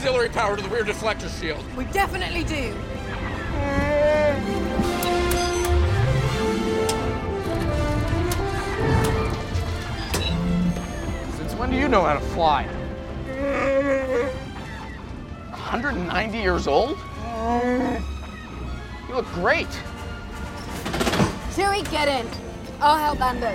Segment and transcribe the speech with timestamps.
[0.00, 1.62] auxiliary power to the rear deflector shield.
[1.76, 2.72] We definitely do.
[11.36, 12.64] Since when do you know how to fly?
[15.50, 16.96] 190 years old?
[19.06, 19.68] You look great.
[21.50, 22.26] Chewie, get in.
[22.80, 23.54] I'll help Lando.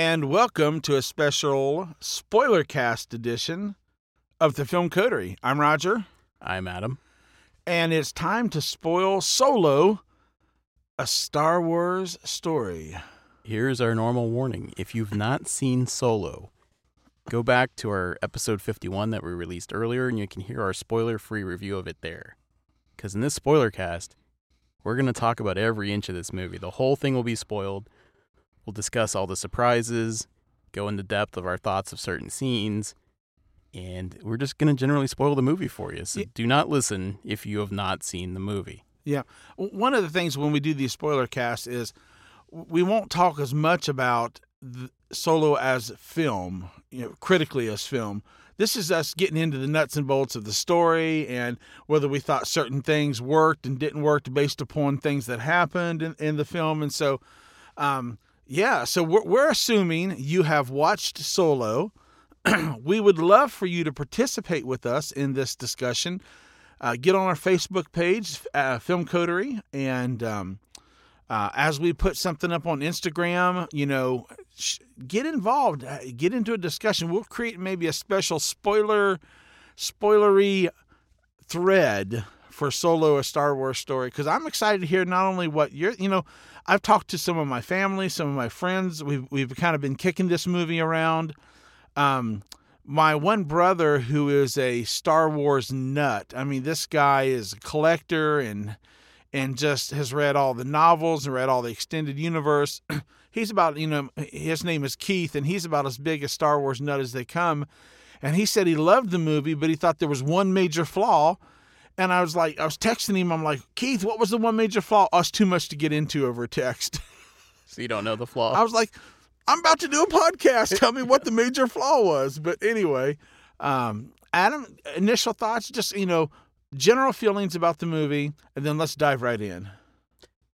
[0.00, 3.74] And welcome to a special spoiler cast edition
[4.40, 5.36] of the Film Coterie.
[5.42, 6.06] I'm Roger,
[6.40, 6.98] I'm Adam.
[7.66, 10.02] and it's time to spoil Solo,
[11.00, 12.96] a Star Wars story.
[13.42, 14.72] Here's our normal warning.
[14.76, 16.52] If you've not seen Solo,
[17.28, 20.72] go back to our episode 51 that we released earlier and you can hear our
[20.72, 22.36] spoiler free review of it there.
[22.96, 24.14] Because in this spoiler cast,
[24.84, 26.56] we're going to talk about every inch of this movie.
[26.56, 27.90] The whole thing will be spoiled.
[28.68, 30.28] We'll discuss all the surprises,
[30.72, 32.94] go into depth of our thoughts of certain scenes,
[33.72, 36.04] and we're just going to generally spoil the movie for you.
[36.04, 36.26] So Yeah.
[36.34, 38.84] do not listen if you have not seen the movie.
[39.06, 39.22] Yeah.
[39.56, 41.94] One of the things when we do these spoiler casts is
[42.50, 48.22] we won't talk as much about the Solo as film, you know, critically as film.
[48.58, 52.20] This is us getting into the nuts and bolts of the story and whether we
[52.20, 56.44] thought certain things worked and didn't work based upon things that happened in, in the
[56.44, 56.82] film.
[56.82, 57.22] And so,
[57.78, 61.92] um, yeah, so we're, we're assuming you have watched Solo.
[62.82, 66.20] we would love for you to participate with us in this discussion
[66.80, 70.58] uh, get on our Facebook page, uh, Film Coterie, and um,
[71.28, 76.32] uh, as we put something up on Instagram, you know, sh- get involved, uh, get
[76.32, 77.10] into a discussion.
[77.10, 79.18] We'll create maybe a special spoiler,
[79.76, 80.68] spoilery
[81.44, 85.72] thread for Solo, a Star Wars story, because I'm excited to hear not only what
[85.72, 86.24] you're, you know,
[86.68, 89.02] I've talked to some of my family, some of my friends.
[89.02, 91.34] We've we've kind of been kicking this movie around.
[91.96, 92.42] Um,
[92.84, 96.34] my one brother who is a Star Wars nut.
[96.36, 98.76] I mean, this guy is a collector and
[99.32, 102.82] and just has read all the novels and read all the extended universe.
[103.30, 106.60] he's about, you know, his name is Keith and he's about as big a Star
[106.60, 107.66] Wars nut as they come.
[108.20, 111.36] And he said he loved the movie, but he thought there was one major flaw.
[111.98, 113.32] And I was like, I was texting him.
[113.32, 115.08] I'm like, Keith, what was the one major flaw?
[115.12, 117.00] Us too much to get into over text.
[117.70, 118.54] So you don't know the flaw.
[118.54, 118.92] I was like,
[119.46, 120.78] I'm about to do a podcast.
[120.78, 122.38] Tell me what the major flaw was.
[122.38, 123.18] But anyway,
[123.60, 126.30] um, Adam, initial thoughts, just, you know,
[126.74, 129.68] general feelings about the movie, and then let's dive right in.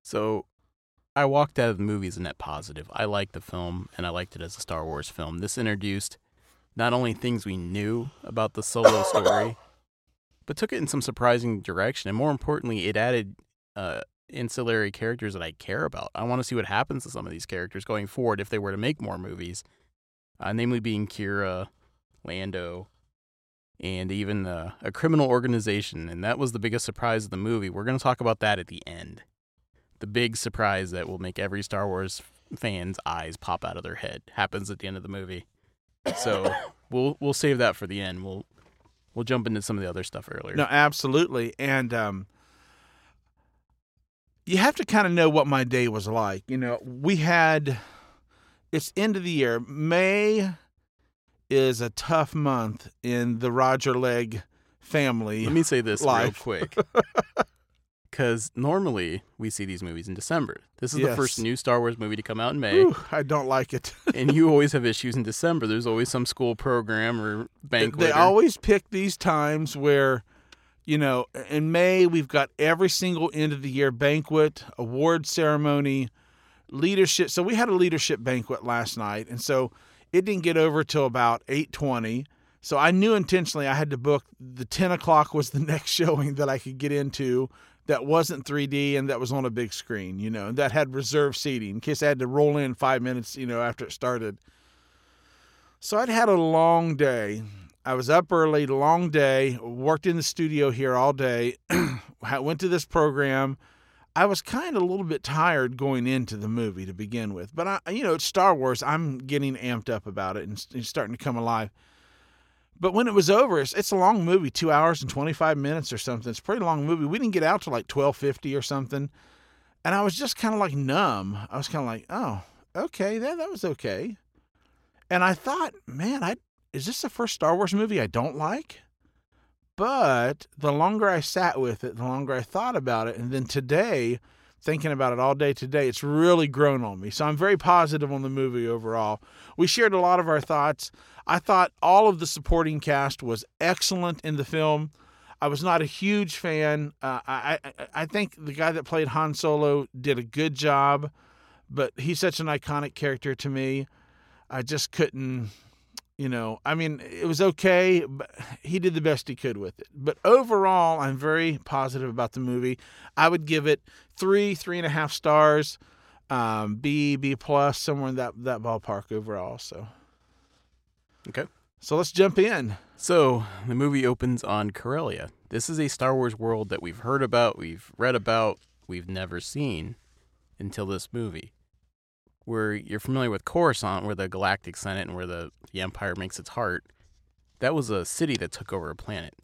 [0.02, 0.46] So
[1.14, 2.90] I walked out of the movie as a net positive.
[2.92, 5.38] I liked the film and I liked it as a Star Wars film.
[5.38, 6.18] This introduced
[6.74, 9.56] not only things we knew about the solo story,
[10.46, 12.08] but took it in some surprising direction.
[12.08, 13.36] And more importantly, it added
[13.76, 14.00] uh,
[14.32, 16.10] ancillary characters that I care about.
[16.14, 18.58] I want to see what happens to some of these characters going forward if they
[18.58, 19.64] were to make more movies,
[20.40, 21.68] uh, namely being Qi'ra,
[22.24, 22.88] Lando,
[23.80, 26.08] and even uh, a criminal organization.
[26.08, 27.70] And that was the biggest surprise of the movie.
[27.70, 29.22] We're going to talk about that at the end
[30.04, 32.20] the big surprise that will make every Star Wars
[32.54, 35.46] fan's eyes pop out of their head happens at the end of the movie.
[36.16, 36.52] So
[36.90, 38.22] we'll we'll save that for the end.
[38.22, 38.44] We'll
[39.14, 40.56] we'll jump into some of the other stuff earlier.
[40.56, 41.54] No, absolutely.
[41.58, 42.26] And um,
[44.46, 46.44] you have to kind of know what my day was like.
[46.48, 47.78] You know, we had,
[48.72, 49.60] it's end of the year.
[49.60, 50.50] May
[51.50, 54.42] is a tough month in the Roger Leg
[54.80, 55.44] family.
[55.44, 56.76] Let me say this real quick.
[58.14, 60.60] Because normally we see these movies in December.
[60.78, 61.10] This is Yes.
[61.10, 63.92] the first new Star Wars movie to come out in May, I don't like it.
[64.14, 65.66] and you always have issues in December.
[65.66, 67.98] There's always some school program or banquet.
[67.98, 70.22] They or- always pick these times where,
[70.84, 76.08] you know, in May we've got every single end of the year banquet, award ceremony,
[76.70, 77.30] leadership.
[77.30, 79.72] So we had a leadership banquet last night, and so
[80.12, 82.26] it didn't get over till about eight twenty.
[82.60, 86.36] So I knew intentionally I had to book the ten o'clock was the next showing
[86.36, 87.50] that I could get into
[87.86, 90.94] that wasn't 3D and that was on a big screen, you know, and that had
[90.94, 93.92] reserved seating in case I had to roll in five minutes, you know, after it
[93.92, 94.38] started.
[95.80, 97.42] So I'd had a long day.
[97.84, 101.56] I was up early, long day, worked in the studio here all day,
[102.22, 103.58] I went to this program.
[104.16, 107.54] I was kind of a little bit tired going into the movie to begin with,
[107.54, 108.82] but I, you know, it's Star Wars.
[108.82, 111.70] I'm getting amped up about it and it's starting to come alive.
[112.84, 115.90] But when it was over, it's, it's a long movie, two hours and 25 minutes
[115.90, 116.28] or something.
[116.28, 117.06] It's a pretty long movie.
[117.06, 119.08] We didn't get out till like 1250 or something.
[119.86, 121.38] And I was just kind of like numb.
[121.50, 122.42] I was kind of like, oh,
[122.76, 124.18] okay, that, that was okay.
[125.08, 126.34] And I thought, man, I
[126.74, 128.82] is this the first Star Wars movie I don't like?
[129.76, 133.16] But the longer I sat with it, the longer I thought about it.
[133.16, 134.20] And then today,
[134.64, 137.10] thinking about it all day today, it's really grown on me.
[137.10, 139.20] So I'm very positive on the movie overall.
[139.56, 140.90] We shared a lot of our thoughts.
[141.26, 144.90] I thought all of the supporting cast was excellent in the film.
[145.42, 146.94] I was not a huge fan.
[147.02, 151.10] Uh, I, I I think the guy that played Han Solo did a good job,
[151.68, 153.86] but he's such an iconic character to me.
[154.48, 155.50] I just couldn't,
[156.16, 156.60] you know.
[156.64, 158.30] I mean, it was okay, but
[158.62, 159.88] he did the best he could with it.
[159.94, 162.78] But overall, I'm very positive about the movie.
[163.16, 163.80] I would give it
[164.16, 165.78] three, three and a half stars,
[166.30, 169.58] um, B, B plus, somewhere in that that ballpark overall.
[169.58, 169.88] So,
[171.28, 171.44] Okay.
[171.80, 172.76] so let's jump in.
[172.96, 175.30] So the movie opens on Corellia.
[175.48, 179.40] This is a Star Wars world that we've heard about, we've read about, we've never
[179.40, 179.96] seen
[180.58, 181.52] until this movie.
[182.44, 186.38] Where you're familiar with Coruscant, where the Galactic Senate and where the, the Empire makes
[186.38, 186.84] its heart.
[187.60, 189.34] That was a city that took over a planet.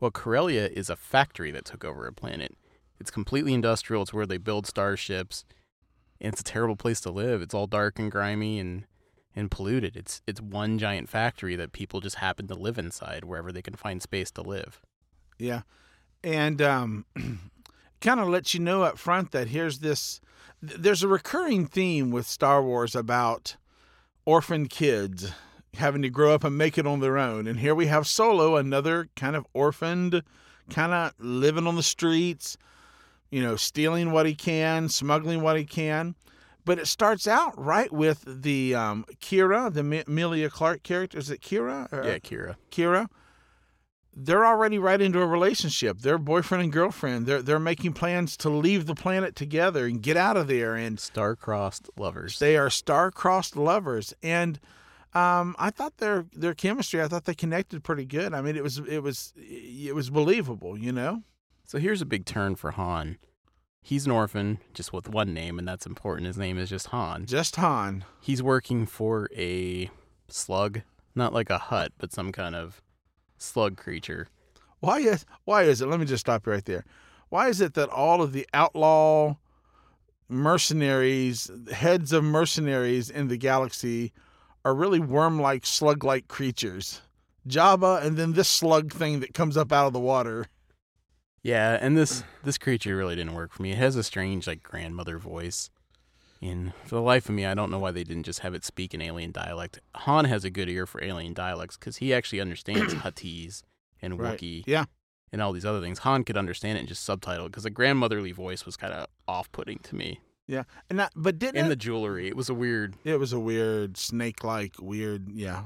[0.00, 2.56] Well, Corellia is a factory that took over a planet.
[2.98, 4.02] It's completely industrial.
[4.02, 5.44] It's where they build starships.
[6.20, 7.40] And it's a terrible place to live.
[7.42, 8.84] It's all dark and grimy and
[9.34, 9.96] and polluted.
[9.96, 13.74] It's it's one giant factory that people just happen to live inside wherever they can
[13.74, 14.80] find space to live.
[15.38, 15.62] Yeah.
[16.22, 17.06] And um,
[18.00, 20.20] kind of lets you know up front that here's this
[20.62, 23.56] there's a recurring theme with Star Wars about
[24.26, 25.32] orphaned kids
[25.74, 27.46] having to grow up and make it on their own.
[27.46, 30.22] And here we have Solo, another kind of orphaned,
[30.68, 32.58] kind of living on the streets,
[33.30, 36.14] you know, stealing what he can, smuggling what he can.
[36.66, 41.16] But it starts out right with the um, Qi'ra, the Mi- Emilia Clarke character.
[41.18, 41.90] Is it Qi'ra?
[41.92, 42.56] Or- Yeah, Qi'ra.
[42.70, 43.06] Qi'ra,
[44.14, 46.00] they're already right into a relationship.
[46.00, 47.26] They're boyfriend and girlfriend.
[47.26, 50.74] They're they're making plans to leave the planet together and get out of there.
[50.74, 52.38] And Star-crossed lovers.
[52.38, 54.12] they are star-crossed lovers.
[54.22, 54.58] And
[55.14, 57.02] um, I thought their their chemistry.
[57.02, 58.34] I thought they connected pretty good.
[58.34, 60.78] I mean, it was it was it was believable.
[60.78, 61.22] You know.
[61.64, 63.18] So here's a big turn for Han.
[63.82, 66.26] He's an orphan, just with one name, and that's important.
[66.26, 67.26] His name is just Han.
[67.26, 68.04] Just Han.
[68.20, 69.88] He's working for a
[70.28, 70.82] slug,
[71.14, 72.82] not like a Hutt, but some kind of
[73.40, 74.28] slug creature.
[74.80, 75.86] Why is why is it?
[75.86, 76.84] Let me just stop you right there.
[77.28, 79.36] Why is it that all of the outlaw
[80.28, 84.12] mercenaries, heads of mercenaries in the galaxy,
[84.64, 87.00] are really worm-like, slug-like creatures?
[87.48, 90.46] Jabba, and then this slug thing that comes up out of the water.
[91.42, 93.72] Yeah, and this this creature really didn't work for me.
[93.72, 95.70] It has a strange like grandmother voice.
[96.42, 98.64] And for the life of me, I don't know why they didn't just have it
[98.64, 99.80] speak in alien dialect.
[99.94, 103.62] Han has a good ear for alien dialects because he actually understands Huttese
[104.00, 104.84] and Wookiee Yeah.
[105.32, 105.98] and all these other things.
[106.00, 109.80] Han could understand it and just subtitle because the grandmotherly voice was kind of off-putting
[109.80, 110.20] to me.
[110.46, 110.62] Yeah.
[110.88, 112.94] And that, but didn't in the jewelry, it was a weird.
[113.04, 115.64] It was a weird snake-like weird, yeah.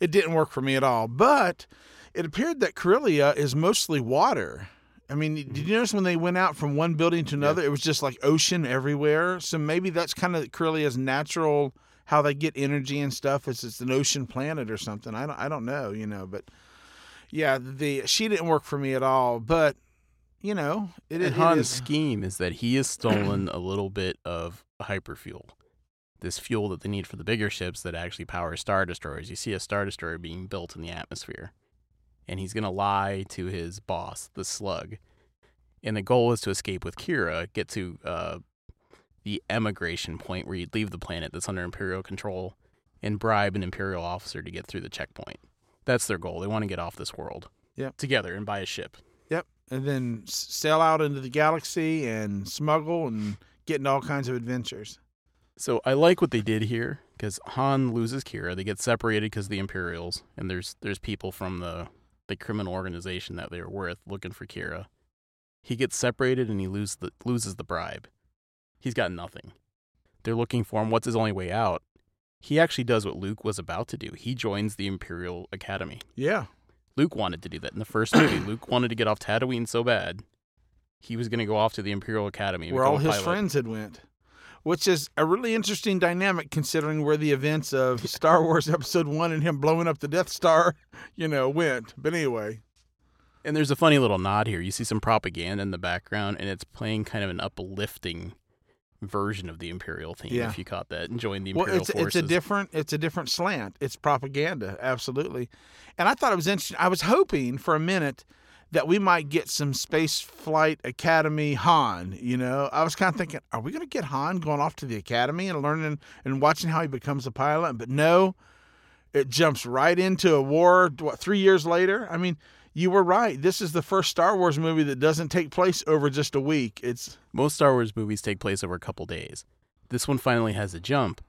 [0.00, 1.06] It didn't work for me at all.
[1.06, 1.66] But
[2.12, 4.68] it appeared that Corellia is mostly water.
[5.10, 5.68] I mean, did mm-hmm.
[5.68, 8.18] you notice when they went out from one building to another, it was just like
[8.22, 9.38] ocean everywhere.
[9.40, 11.74] So maybe that's kind of Corellia's natural
[12.06, 13.48] how they get energy and stuff.
[13.48, 15.14] Is it's an ocean planet or something?
[15.14, 16.26] I don't, I don't know, you know.
[16.26, 16.44] But
[17.30, 19.40] yeah, the she didn't work for me at all.
[19.40, 19.76] But
[20.40, 21.68] you know, it, it, And it Han's is.
[21.68, 25.50] scheme is that he has stolen a little bit of hyperfuel.
[26.20, 29.30] This fuel that they need for the bigger ships that actually power star destroyers.
[29.30, 31.52] You see a star destroyer being built in the atmosphere.
[32.26, 34.96] And he's going to lie to his boss, the slug.
[35.82, 38.38] And the goal is to escape with Qi'ra, get to uh,
[39.24, 42.56] the emigration point where you'd leave the planet that's under Imperial control
[43.02, 45.38] and bribe an Imperial officer to get through the checkpoint.
[45.84, 46.40] That's their goal.
[46.40, 47.48] They want to get off this world.
[47.76, 47.96] Yep.
[47.98, 48.96] Together and buy a ship.
[49.28, 49.46] Yep.
[49.70, 54.36] And then sail out into the galaxy and smuggle and get into all kinds of
[54.36, 54.98] adventures.
[55.56, 58.56] So I like what they did here because Han loses Qi'ra.
[58.56, 61.88] They get separated because the Imperials, and there's there's people from the
[62.28, 64.86] the criminal organization that they were with looking for Qi'ra.
[65.62, 68.08] He gets separated and he loses the loses the bribe.
[68.78, 69.52] He's got nothing.
[70.22, 70.90] They're looking for him.
[70.90, 71.82] What's his only way out?
[72.40, 74.10] He actually does what Luke was about to do.
[74.14, 76.00] He joins the Imperial Academy.
[76.14, 76.46] Yeah.
[76.96, 78.38] Luke wanted to do that in the first movie.
[78.46, 80.22] Luke wanted to get off Tatooine so bad.
[81.00, 82.72] He was going to go off to the Imperial Academy.
[82.72, 83.24] Where all his pilot.
[83.24, 84.00] friends had went.
[84.64, 89.30] Which is a really interesting dynamic considering where the events of Star Wars Episode 1
[89.32, 90.74] and him blowing up the Death Star,
[91.16, 91.94] you know, went.
[91.96, 92.60] But anyway.
[93.44, 94.60] And there's a funny little nod here.
[94.60, 98.32] You see some propaganda in the background, and it's playing kind of an uplifting
[99.02, 100.32] version of the Imperial theme.
[100.32, 100.48] Yeah.
[100.48, 102.06] If you caught that, enjoying the Well, Imperial it's forces.
[102.06, 103.76] it's a different it's a different slant.
[103.80, 105.50] It's propaganda, absolutely.
[105.98, 106.78] And I thought it was interesting.
[106.80, 108.24] I was hoping for a minute
[108.74, 112.16] that we might get some Space Flight Academy Han.
[112.20, 114.76] You know, I was kind of thinking, are we going to get Han going off
[114.76, 117.74] to the academy and learning and watching how he becomes a pilot?
[117.74, 118.34] But no,
[119.12, 120.90] it jumps right into a war.
[121.00, 122.06] What three years later?
[122.10, 122.36] I mean,
[122.76, 123.40] You were right.
[123.40, 126.80] This is the first Star Wars movie that doesn't take place over just a week.
[126.82, 129.44] It's Most Star Wars movies take place over a couple days.
[129.90, 131.20] This one finally has a jump.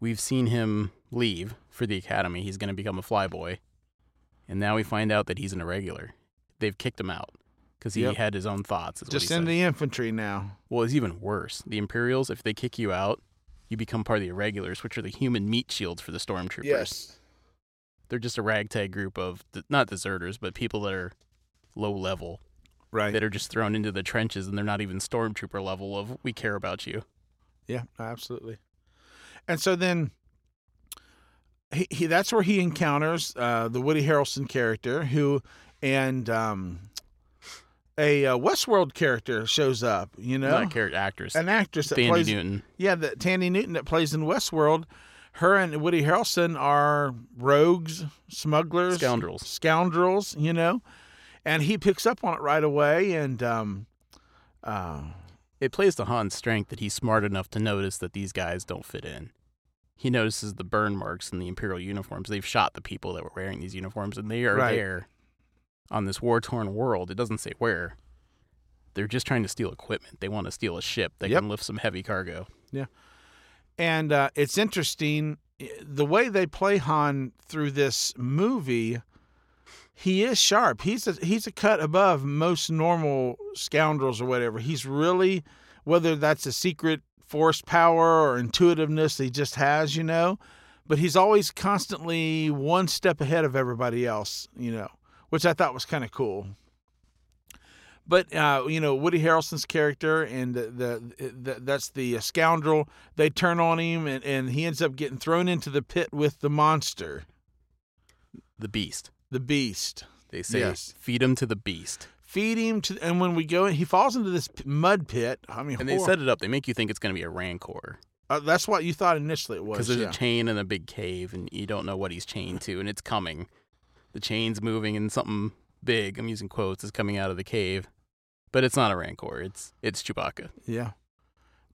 [0.00, 2.42] We've seen him leave for the academy.
[2.42, 3.58] He's going to become a flyboy.
[4.48, 6.14] And now we find out that he's an irregular.
[6.60, 7.30] They've kicked him out
[7.78, 8.16] because he Yep.
[8.16, 9.02] had his own thoughts.
[9.08, 9.46] just in said.
[9.46, 10.58] the infantry now.
[10.68, 11.62] Well, it's even worse.
[11.66, 13.22] The Imperials, if they kick you out,
[13.68, 16.64] you become part of the irregulars, which are the human meat shields for the stormtroopers.
[16.64, 17.18] Yes.
[18.08, 21.12] They're just a ragtag group of, not deserters, but people that are
[21.74, 22.40] low level,
[22.90, 23.12] Right.
[23.12, 26.32] that are just thrown into the trenches and they're not even stormtrooper level of, we
[26.32, 27.02] care about you.
[27.66, 28.56] Yeah, absolutely.
[29.46, 30.10] And so then
[31.72, 35.42] he, he that's where he encounters uh, the Woody Harrelson character who
[35.82, 36.78] and um,
[37.96, 40.50] a uh, Westworld character shows up, you know.
[40.50, 41.34] Not character actress.
[41.34, 42.62] An actress that Dandy plays Newton.
[42.76, 44.84] Yeah, the Thandie Newton that plays in Westworld.
[45.32, 49.46] Her and Woody Harrelson are rogues, smugglers, Scoundrels.
[49.46, 50.36] scoundrels.
[50.38, 50.82] You know,
[51.44, 53.12] and he picks up on it right away.
[53.12, 53.86] And um,
[54.64, 55.02] uh,
[55.60, 58.84] It plays to Han's strength that he's smart enough to notice that these guys don't
[58.84, 59.30] fit in.
[59.96, 62.28] He notices the burn marks in the Imperial uniforms.
[62.28, 64.76] They've shot the people that were wearing these uniforms, and they are Right.
[64.76, 65.08] there
[65.90, 67.10] on this war torn world.
[67.10, 67.96] It doesn't say where.
[68.94, 70.20] They're just trying to steal equipment.
[70.20, 71.40] They want to steal a ship that Yep.
[71.42, 72.46] can lift some heavy cargo.
[72.72, 72.86] Yeah.
[73.76, 75.38] And uh, it's interesting
[75.80, 79.00] the way they play Han through this movie.
[79.94, 80.82] He is sharp.
[80.82, 84.58] He's a, he's a cut above most normal scoundrels or whatever.
[84.58, 85.42] He's really
[85.84, 90.38] whether that's a secret force power or intuitiveness he just has, you know.
[90.86, 94.88] But he's always constantly one step ahead of everybody else, you know,
[95.30, 96.46] which I thought was kind of cool.
[98.06, 102.88] But uh, you know Woody Harrelson's character and the, the, the that's the scoundrel.
[103.16, 106.40] They turn on him and, and he ends up getting thrown into the pit with
[106.40, 107.24] the monster,
[108.58, 109.10] The beast.
[109.30, 110.04] the beast.
[110.30, 110.94] They say, Yes.
[110.98, 112.08] feed him to the beast.
[112.22, 115.40] Feed him to, and when we go, in, he falls into this mud pit.
[115.48, 116.40] I mean, And they hor- set it up.
[116.40, 117.98] They make you think it's going to be a rancor.
[118.28, 119.76] uh, that's what you thought initially it was.
[119.78, 120.10] Because there's yeah.
[120.10, 122.86] a chain in a big cave, and you don't know what he's chained to, and
[122.88, 123.48] it's coming.
[124.18, 125.52] The chain's moving, and something
[125.84, 127.88] big, I'm using quotes, is coming out of the cave.
[128.50, 129.40] But it's not a Rancor.
[129.40, 130.48] It's it's Chewbacca.
[130.66, 130.90] Yeah.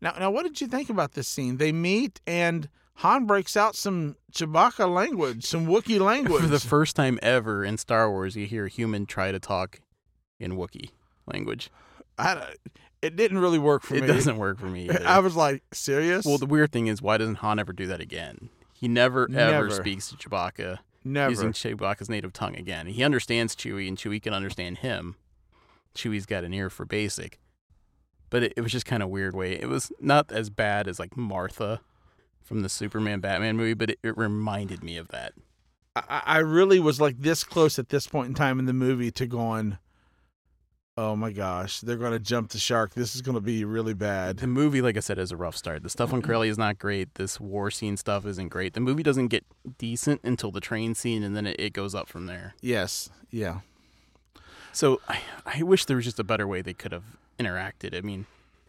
[0.03, 1.57] Now, now, what did you think about this scene?
[1.57, 6.43] They meet, and Han breaks out some Chewbacca language, some Wookiee language.
[6.43, 9.81] For the first time ever in Star Wars, you hear a human try to talk
[10.39, 10.91] in Wookiee
[11.27, 11.71] language.
[12.19, 12.57] I,
[13.01, 14.11] it didn't really work for it me.
[14.11, 14.91] It doesn't work for me.
[14.91, 15.07] Either.
[15.07, 16.27] I was like, serious?
[16.27, 18.51] well, the weird thing is, why doesn't Han ever do that again?
[18.75, 19.55] He never Never.
[19.55, 21.31] ever speaks to Chewbacca Never.
[21.31, 22.87] using Chewbacca's native tongue again.
[22.87, 25.17] He understands Chewie, and Chewie can understand him.
[25.95, 27.39] Chewie's got an ear for basic,
[28.31, 29.53] but it, it was just kind of weird way.
[29.53, 31.81] It was not as bad as like Martha
[32.43, 35.35] from the Superman Batman movie, but it, it reminded me of that.
[35.95, 39.11] I, I really was like this close at this point in time in the movie
[39.13, 39.79] to going,
[40.97, 42.95] oh my gosh, they're going to jump the shark.
[42.95, 44.39] This is going to be really bad.
[44.39, 45.83] The movie, like I said, is a rough start.
[45.83, 47.15] The stuff on Corellia is not great.
[47.15, 48.75] This war scene stuff isn't great.
[48.75, 49.45] The movie doesn't get
[49.79, 52.55] decent until the train scene, and then it, it goes up from there.
[52.61, 53.11] Yes.
[53.31, 53.61] Yeah.
[54.73, 57.97] So I, I wish there was just a better way they could have interacted.
[57.97, 58.27] I mean,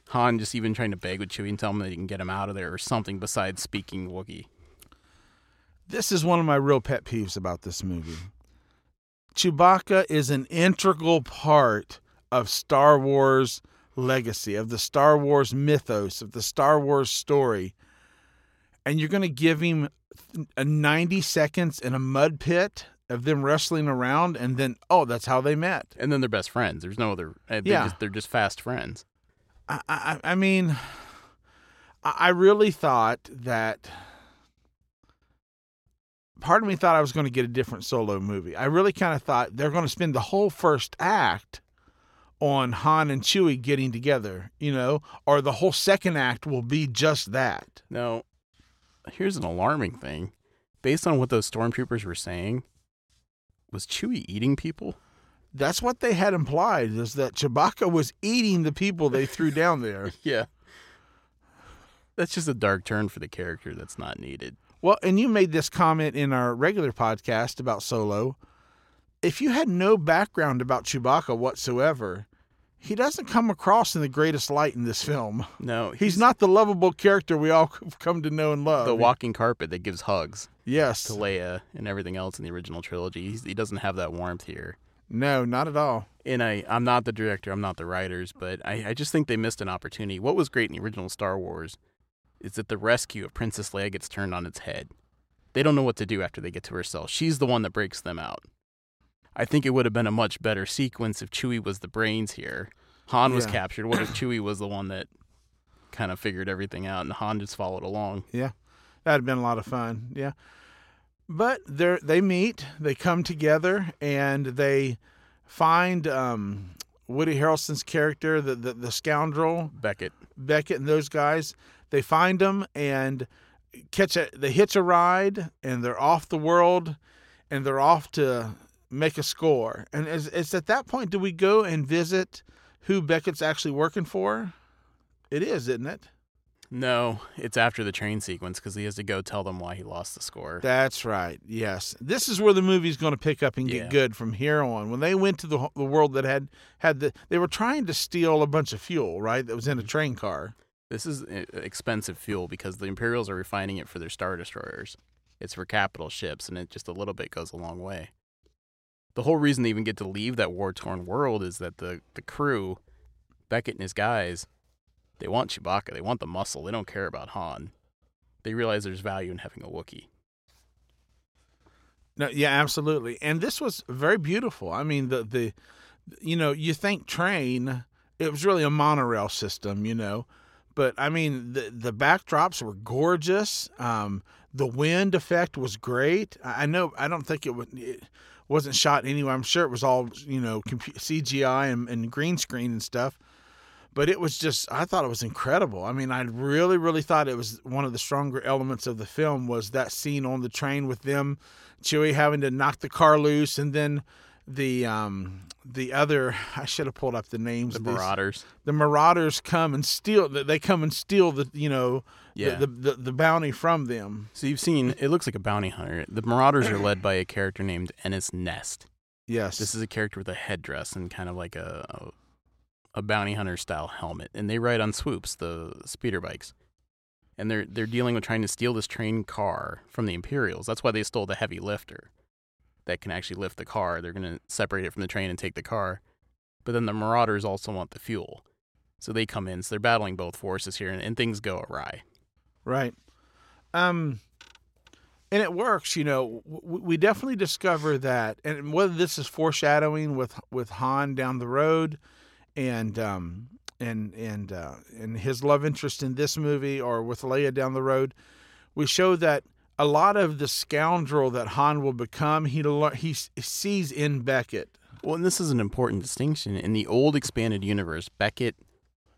[0.10, 2.22] Han just even trying to beg with Chewie and tell him that he can get
[2.22, 4.46] him out of there or something besides speaking Wookiee.
[5.88, 8.18] This is one of my real pet peeves about this movie.
[9.36, 12.00] Chewbacca is an integral part
[12.32, 13.62] of Star Wars
[13.96, 17.74] legacy, of the Star Wars mythos, of the Star Wars story.
[18.86, 19.90] And you're going to give him
[20.58, 25.26] a 90 seconds in a mud pit of them wrestling around and then oh that's
[25.28, 26.82] how they met And then they're best friends.
[26.82, 27.36] There's no other.
[27.50, 27.84] uh, They Yeah.
[27.86, 29.06] Just, they're just fast friends.
[29.70, 30.76] I, I, I mean,
[32.04, 33.90] I I really thought that.
[36.42, 38.56] Part of me thought I was going to get a different solo movie.
[38.56, 41.62] I really kind of thought they're going to spend the whole first act
[42.46, 46.86] on Han and Chewie getting together, you know, or the whole second act will be
[46.86, 47.82] just that.
[47.90, 48.22] Now,
[49.12, 50.32] here's an alarming thing.
[50.84, 52.62] Based on what those stormtroopers were saying,
[53.72, 54.96] was Chewie eating people?
[55.56, 59.82] That's what they had implied is that Chewbacca was eating the people they threw down
[59.82, 60.12] there.
[60.22, 60.46] Yeah.
[62.16, 64.56] That's just a dark turn for the character that's not needed.
[64.84, 68.38] Well, and you made this comment in our regular podcast about Solo.
[69.24, 72.28] If you had no background about Chewbacca whatsoever,
[72.86, 75.46] he doesn't come across in the greatest light in this film.
[75.60, 78.86] No, He's not the lovable character we all have come to know and love.
[78.86, 81.04] the walking carpet that gives hugs Yes.
[81.06, 83.30] to Leia and everything else in the original trilogy.
[83.32, 84.78] He's, he doesn't have that warmth here.
[85.10, 86.08] No, not at all.
[86.26, 89.28] and I, I'm not the director, I'm not the writers, but I, I just think
[89.28, 90.20] they missed an opportunity.
[90.20, 91.78] What was great in the original Star Wars
[92.42, 94.90] is that the rescue of Princess Leia gets turned on its head.
[95.54, 97.08] They don't know what to do after they get to her cell.
[97.08, 98.44] She's the one that breaks them out.
[99.36, 102.34] I think it would have been a much better sequence if Chewie was the brains
[102.34, 102.70] here.
[103.08, 103.52] Han was Yeah.
[103.52, 103.86] captured.
[103.88, 105.08] What if Chewie was the one that
[105.92, 108.24] kind of figured everything out and Han just followed along?
[108.32, 108.52] Yeah,
[109.04, 110.08] that'd have been a lot of fun.
[110.16, 110.32] Yeah,
[111.28, 114.98] but they they meet, they come together, and they
[115.46, 116.72] find um,
[117.08, 120.14] Woody Harrelson's character, the, the the scoundrel Beckett.
[120.38, 121.56] Beckett, and those guys.
[121.92, 123.28] They find him and
[123.92, 126.96] catch a they hitch a ride, and they're off the world,
[127.52, 128.56] and they're off to
[128.96, 129.86] make a score.
[129.94, 132.44] And it's, it's at that point do we go and visit
[132.82, 134.54] who Beckett's actually working for?
[135.32, 136.10] It is, isn't it?
[136.72, 139.84] No, it's after the train sequence because he has to go tell them why he
[139.84, 140.60] lost the score.
[140.64, 141.40] That's right.
[141.46, 143.90] Yes, this is where the movie's going to pick up and get Yeah.
[143.90, 144.90] good from here on.
[144.90, 146.50] When they went to the the world that had
[146.80, 149.46] had the, they were trying to steal a bunch of fuel, right?
[149.46, 150.56] That was in a train car.
[150.90, 154.98] This is uh, expensive fuel because the Imperials are refining it for their star destroyers.
[155.40, 158.10] It's for capital ships, and it just a little bit goes a long way.
[159.16, 162.02] The whole reason they even get to leave that war torn world is that the,
[162.14, 162.78] the crew,
[163.50, 164.46] Beckett and his guys,
[165.20, 165.94] they want Chewbacca.
[165.94, 166.64] They want the muscle.
[166.64, 167.72] They don't care about Han.
[168.44, 170.08] They realize there's value in having a Wookiee.
[172.18, 173.18] No, yeah, absolutely.
[173.22, 174.72] And this was very beautiful.
[174.72, 175.54] I mean, the the
[176.22, 177.84] you know, you think train,
[178.20, 180.26] it was really a monorail system, you know.
[180.76, 183.70] But I mean, the the backdrops were gorgeous.
[183.80, 186.38] Um, the wind effect was great.
[186.44, 186.94] I know.
[186.98, 188.04] I don't think it would It
[188.48, 189.34] wasn't shot anywhere.
[189.34, 193.18] I'm sure it was all you know CGI and, and green screen and stuff.
[193.94, 194.70] But it was just.
[194.72, 195.86] I thought it was incredible.
[195.86, 199.06] I mean, I really, really thought it was one of the stronger elements of the
[199.06, 201.38] film was that scene on the train with them,
[201.82, 204.04] Chewie having to knock the car loose, and then
[204.48, 206.36] the um the other.
[206.56, 207.74] I should have pulled up the names.
[207.74, 208.46] The these Marauders.
[208.66, 212.04] the marauders come and steal they come and steal the you know
[212.36, 212.56] Yeah.
[212.56, 215.70] the, the, the, the bounty from them So you've seen, it looks like a bounty
[215.70, 216.06] hunter.
[216.08, 218.86] The Marauders are led by a character named Enfys Nest.
[219.28, 222.12] yes This is a character with a headdress and kind of like a, a
[222.98, 226.54] a bounty hunter style helmet, and they ride on swoops, the speeder bikes.
[227.38, 230.66] And they're they're dealing with trying to steal this train car from the Imperials.
[230.66, 232.10] That's why they stole the heavy lifter
[232.86, 234.02] that can actually lift the car.
[234.02, 236.02] They're gonna separate it from the train and take the car.
[236.64, 238.44] But then the Marauders also want the fuel,
[239.00, 239.62] so they come in.
[239.64, 242.02] So they're battling both forces here, and, and things go awry.
[242.64, 242.94] right
[243.74, 244.20] um
[245.32, 250.40] and it works you know we definitely discover that and whether this is foreshadowing with
[250.52, 251.98] with han down the road
[252.56, 257.54] and um and and uh and his love interest in this movie or with leia
[257.54, 258.14] down the road
[258.76, 259.44] we show that
[259.78, 262.62] a lot of the scoundrel that han will become he
[262.96, 264.70] he sees in beckett
[265.04, 266.56] Well, and this is an important distinction.
[266.56, 268.56] In the old expanded universe, Beckett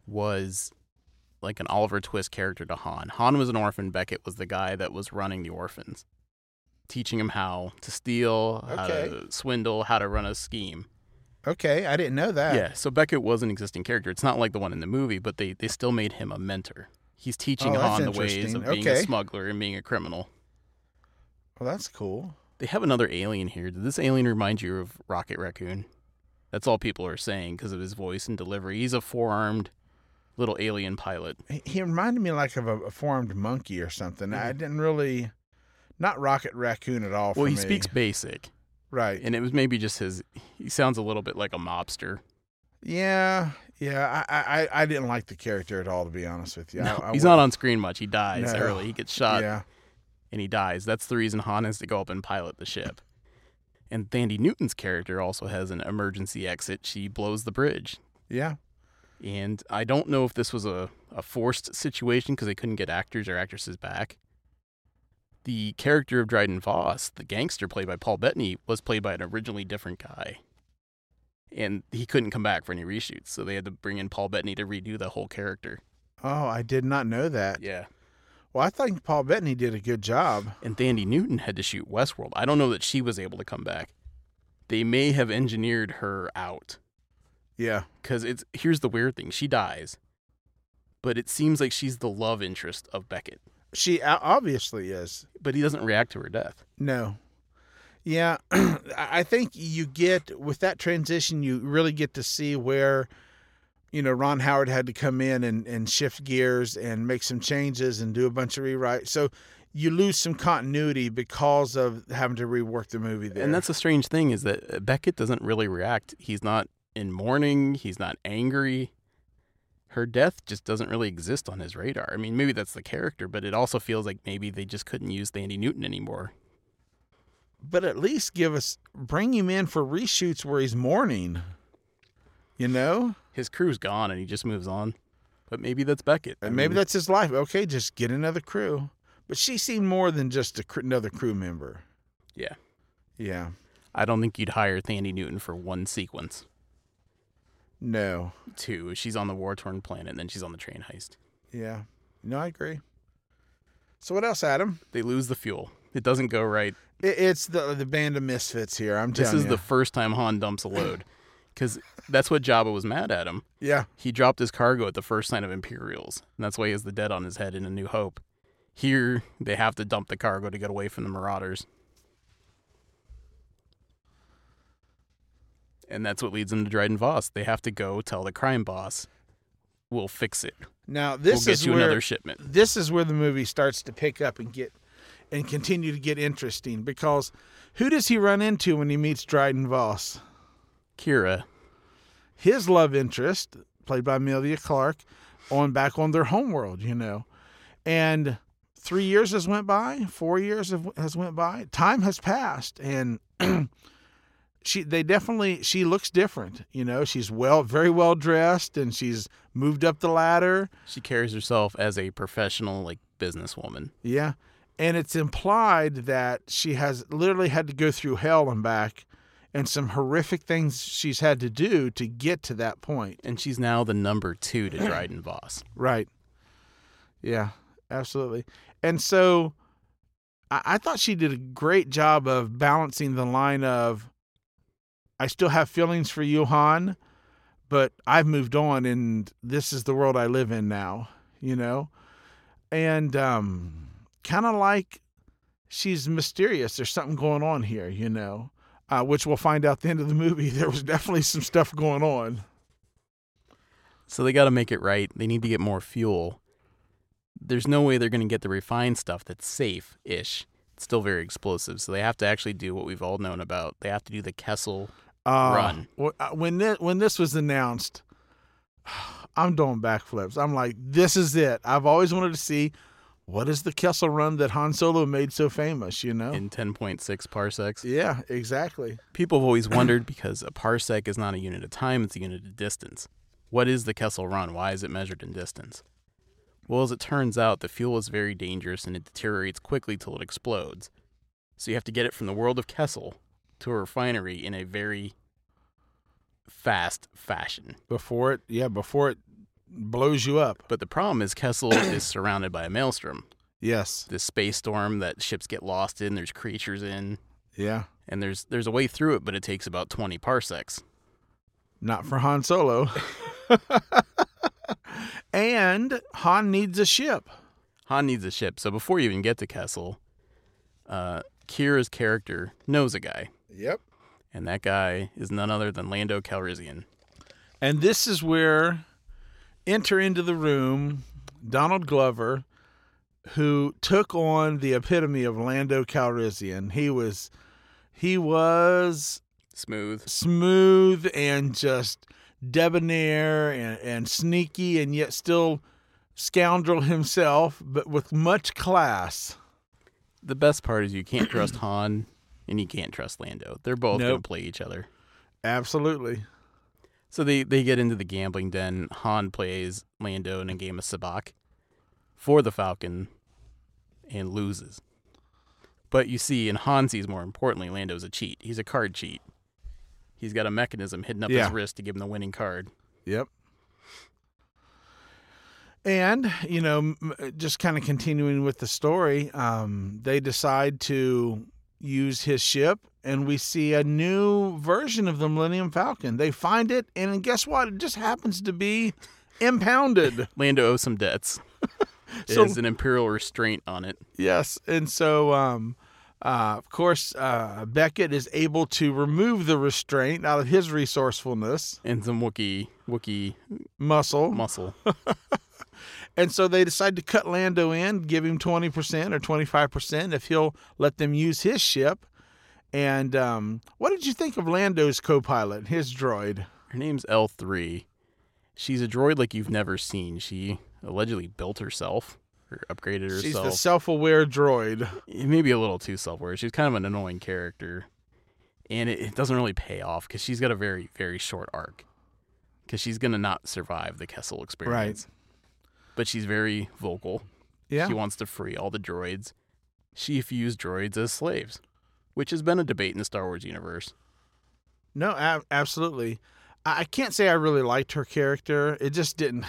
[0.05, 0.71] was
[1.41, 3.09] like an Oliver Twist character to Han.
[3.13, 3.91] Han was an orphan.
[3.91, 6.05] Beckett was the guy that was running the orphans,
[6.87, 9.09] teaching him how to steal, how Okay.
[9.09, 10.85] to swindle, how to run a scheme.
[11.45, 14.09] okay i didn't know that Yeah, so Beckett was an existing character.
[14.09, 16.39] It's not like the one in the movie, but they, they still made him a
[16.39, 16.89] mentor.
[17.15, 20.27] He's teaching Oh, Han the ways of being a smuggler and being a criminal.
[21.59, 23.69] Well that's cool They have another alien here.
[23.69, 25.85] Did this alien remind you of Rocket Raccoon?
[26.51, 28.79] That's all people are saying because of his voice and delivery.
[28.79, 29.69] He's a four-armed
[30.37, 31.37] little alien pilot.
[31.49, 34.33] He- He reminded me like of a, a formed monkey or something.
[34.33, 34.57] I mm-hmm.
[34.57, 35.31] didn't really,
[35.99, 37.33] not Rocket Raccoon at all.
[37.35, 37.61] Well, he me.
[37.61, 38.49] speaks basic,
[38.89, 39.19] right.
[39.23, 40.23] and it was maybe just his.
[40.57, 42.19] He sounds a little bit like a mobster.
[42.81, 44.23] Yeah, yeah.
[44.29, 46.81] I, I, I didn't like the character at all, to be honest with you.
[46.81, 47.99] No, I, I he's not on screen much.
[47.99, 48.59] He dies No.
[48.59, 48.85] early.
[48.85, 49.63] He gets shot Yeah,
[50.31, 50.85] and he dies.
[50.85, 53.01] That's the reason Han has to go up and pilot the ship.
[53.89, 56.81] And Thandie Newton's character also has an emergency exit.
[56.85, 57.97] She blows the bridge.
[58.29, 58.55] yeah.
[59.23, 62.87] And I don't know if this was a, a forced situation because they couldn't get
[62.87, 64.17] actors or actresses back.
[65.43, 69.23] The character of Dryden Voss, the gangster played by Paul Bettany, was played by an
[69.23, 70.37] originally different guy.
[71.51, 74.29] And he couldn't come back for any reshoots, so they had to bring in Paul
[74.29, 75.79] Bettany to redo the whole character.
[76.23, 77.63] Oh, I did not know that.
[77.63, 77.85] Yeah.
[78.57, 80.47] Well, I think Paul Bettany did a good job.
[80.63, 82.31] And Thandie Newton had to shoot Westworld.
[82.33, 83.89] I don't know that she was able to come back.
[84.67, 86.79] They may have engineered her out.
[87.55, 87.83] Yeah.
[88.01, 89.29] Because it's here's the weird thing.
[89.29, 89.97] She dies.
[91.03, 93.41] But it seems like she's the love interest of Beckett.
[93.73, 95.27] She obviously is.
[95.39, 96.63] But he doesn't react to her death.
[96.79, 97.17] No.
[98.03, 103.07] Yeah, I I think you get with that transition, you really get to see where,
[103.91, 107.39] you know, Ron Howard had to come in and, and shift gears and make some
[107.39, 109.07] changes and do a bunch of rewrites.
[109.09, 109.29] So
[109.73, 113.43] you lose some continuity because of having to rework the movie there.
[113.43, 116.15] And that's a strange thing is that Beckett doesn't really react.
[116.19, 117.75] He's not in mourning.
[117.75, 118.91] He's not angry.
[119.89, 122.09] Her death just doesn't really exist on his radar.
[122.11, 125.11] I mean, maybe that's the character, but it also feels like maybe they just couldn't
[125.11, 126.33] use Thandie Newton anymore.
[127.63, 131.41] but at least give us bring him in for reshoots where he's mourning.
[132.57, 134.95] You know, His crew's gone and he just moves on.
[135.49, 136.37] But maybe that's Beckett.
[136.41, 137.31] I and maybe mean, that's his life.
[137.31, 138.89] Okay, just get another crew.
[139.27, 141.83] But she seemed more than just a, cr- another crew member.
[142.35, 142.55] Yeah.
[143.17, 143.51] Yeah.
[143.95, 146.45] I don't think you'd hire Thandie Newton for one sequence.
[147.79, 148.33] No.
[148.55, 151.11] Two, she's on the war torn planet and then she's on the train heist.
[151.51, 151.83] Yeah.
[152.23, 152.79] No, I agree.
[153.99, 154.79] So what else, Adam?
[154.91, 155.71] They lose the fuel.
[155.93, 156.75] It doesn't go right.
[157.01, 158.97] It, it's the the band of misfits here.
[158.97, 159.37] I'm telling you.
[159.37, 159.49] This is you.
[159.49, 161.03] the first time Han dumps a load.
[161.57, 163.41] Because that's what Jabba was mad at him.
[163.59, 163.85] yeah.
[163.95, 166.83] He dropped his cargo at the first sign of Imperials, and that's why he has
[166.83, 168.19] the dead on his head in A New Hope.
[168.75, 171.65] Here, they have to dump the cargo to get away from the Marauders.
[175.89, 177.29] And that's what leads them to Dryden Voss.
[177.29, 179.07] They have to go tell the crime boss,
[179.89, 180.53] we'll fix it.
[180.87, 182.53] Now this we'll is you where another shipment.
[182.53, 184.73] this is where the movie starts to pick up and get
[185.31, 187.31] and continue to get interesting because
[187.75, 190.19] who does he run into when he meets Dryden Voss?
[190.97, 191.43] Qi'ra,
[192.35, 195.03] His love interest, played by Emilia Clarke,
[195.49, 197.25] on back on their homeworld, you know.
[197.85, 198.37] And
[198.77, 201.67] three years has went by, four years have, has went by.
[201.71, 203.19] Time has passed, and
[204.63, 206.65] she they definitely she looks different.
[206.71, 210.69] You know, she's well, very well dressed, and she's moved up the ladder.
[210.85, 213.89] she carries herself as a professional, like, businesswoman.
[214.03, 214.33] Yeah.
[214.79, 219.06] And it's implied that she has literally had to go through hell and back
[219.57, 223.19] and some horrific things she's had to do to get to that point.
[223.23, 225.63] And she's now the number two to Dryden Voss.
[225.75, 226.07] Right.
[227.23, 227.49] Yeah,
[227.89, 228.45] absolutely.
[228.83, 229.53] And so
[230.51, 234.07] I, I thought she did a great job of balancing the line of
[235.19, 236.95] I still have feelings for you, Han,
[237.67, 241.09] but I've moved on and this is the world I live in now,
[241.41, 241.89] you know?
[242.71, 243.87] And um
[244.23, 245.01] kind of like
[245.67, 246.77] she's mysterious.
[246.77, 248.51] There's something going on here, you know.
[248.89, 250.49] Uh, which we'll find out at the end of the movie.
[250.51, 252.43] There was definitely some stuff going on.
[254.07, 255.11] So they got to make it right.
[255.15, 256.39] They need to get more fuel.
[257.39, 260.47] There's no way they're going to get the refined stuff that's safe ish.
[260.75, 261.81] It's still very explosive.
[261.81, 263.75] So they have to actually do what we've all known about.
[263.81, 264.89] They have to do the Kessel.
[265.25, 265.87] Uh, Run.
[266.19, 268.01] uh, When this, when this was announced,
[269.35, 270.37] I'm doing backflips.
[270.41, 271.59] I'm like, this is it.
[271.65, 272.71] I've always wanted to see
[273.27, 276.03] what is the Kessel Run that Han Solo made so famous.
[276.03, 276.31] You know?
[276.31, 277.83] in 10.6 parsecs.
[277.83, 278.97] yeah, exactly.
[279.13, 282.21] People have always wondered because a parsec is not a unit of time, it's a
[282.21, 283.07] unit of distance.
[283.49, 284.53] What is the Kessel Run?
[284.53, 285.83] Why is it measured in distance?
[286.67, 290.15] Well, as it turns out, the fuel is very dangerous and it deteriorates quickly till
[290.15, 290.89] it explodes.
[291.57, 293.15] So you have to get it from the world of Kessel
[293.59, 295.13] to a refinery in a very
[296.49, 297.75] fast fashion.
[297.89, 299.17] Before it, yeah, before it
[299.69, 300.63] blows you up.
[300.67, 303.25] But the problem is Kessel is surrounded by a maelstrom,
[303.59, 304.05] Yes.
[304.09, 307.17] this space storm that ships get lost in, there's creatures in,
[307.55, 307.83] Yeah.
[308.07, 310.81] and there's there's a way through it, but it takes about 20 parsecs.
[311.81, 312.87] Not for Han Solo.
[315.33, 317.29] and Han needs a ship.
[317.85, 318.59] Han needs a ship.
[318.59, 319.99] So before you even get to Kessel,
[320.89, 323.79] uh, Qi'ra's character knows a guy, Yep.
[324.33, 326.83] and that guy is none other than Lando Calrissian.
[327.61, 328.85] And this is where
[329.67, 331.03] enter into the room
[331.47, 332.45] Donald Glover,
[333.29, 336.71] who took on the epitome of Lando Calrissian.
[336.71, 337.29] He was
[337.91, 339.21] he was
[339.53, 340.07] Smooth.
[340.07, 342.05] smooth and just
[342.47, 345.61] debonair and, and sneaky and yet still
[346.15, 349.35] scoundrel himself, but with much class.
[350.23, 352.05] The best part is you can't trust Han,
[352.47, 353.59] and you can't trust Lando.
[353.63, 354.87] They're both going to play each other.
[355.43, 356.23] Absolutely.
[357.09, 358.87] So they, they get into the gambling den.
[358.91, 361.29] Han plays Lando in a game of sabacc
[362.15, 363.07] for the Falcon
[364.11, 364.81] and loses.
[365.89, 368.37] But you see, in Han sees more importantly, Lando's a cheat.
[368.41, 369.21] He's a card cheat.
[370.17, 371.43] He's got a mechanism hidden up Yeah.
[371.45, 372.69] his wrist to give him the winning card.
[373.05, 373.27] Yep.
[375.85, 376.95] And, you know,
[377.37, 381.45] just kind of continuing with the story, um, they decide to
[381.79, 386.17] use his ship, and we see a new version of the Millennium Falcon.
[386.17, 387.67] They find it, and guess what?
[387.69, 388.93] It just happens to be
[389.39, 390.27] impounded.
[390.37, 391.39] Lando owes some debts.
[392.25, 393.97] So- There's an imperial restraint on it.
[394.17, 394.57] yes.
[394.65, 395.75] And so, um,
[396.21, 401.81] uh, of course, uh, Beckett is able to remove the restraint out of his resourcefulness,
[401.83, 403.35] and some Wookiee Wookiee
[403.77, 404.31] muscle.
[404.31, 404.73] muscle.
[406.17, 410.55] And so they decide to cut Lando in, give him 20% or 25% if he'll
[410.79, 412.05] let them use his ship.
[412.73, 416.47] And um, what did you think of Lando's co pilot, his droid?
[416.69, 417.85] Her name's L3.
[418.55, 420.17] She's a droid like you've never seen.
[420.19, 422.17] She allegedly built herself.
[422.51, 423.23] or upgraded herself.
[423.23, 424.89] She's the self-aware droid.
[425.07, 426.35] Maybe a little too self aware.
[426.35, 427.85] She's kind of an annoying character.
[428.69, 431.85] And it, it doesn't really pay off because she's got a very, very short arc.
[432.65, 435.07] Because she's going to not survive the Kessel experience.
[435.97, 437.23] But she's very vocal.
[437.69, 437.87] Yeah.
[437.89, 439.33] She wants to free all the droids.
[439.93, 441.59] She views droids as slaves,
[442.13, 443.93] which has been a debate in the Star Wars universe.
[444.95, 446.19] No, ab- absolutely.
[446.65, 448.77] I I can't say I really liked her character.
[448.79, 449.45] It just didn't.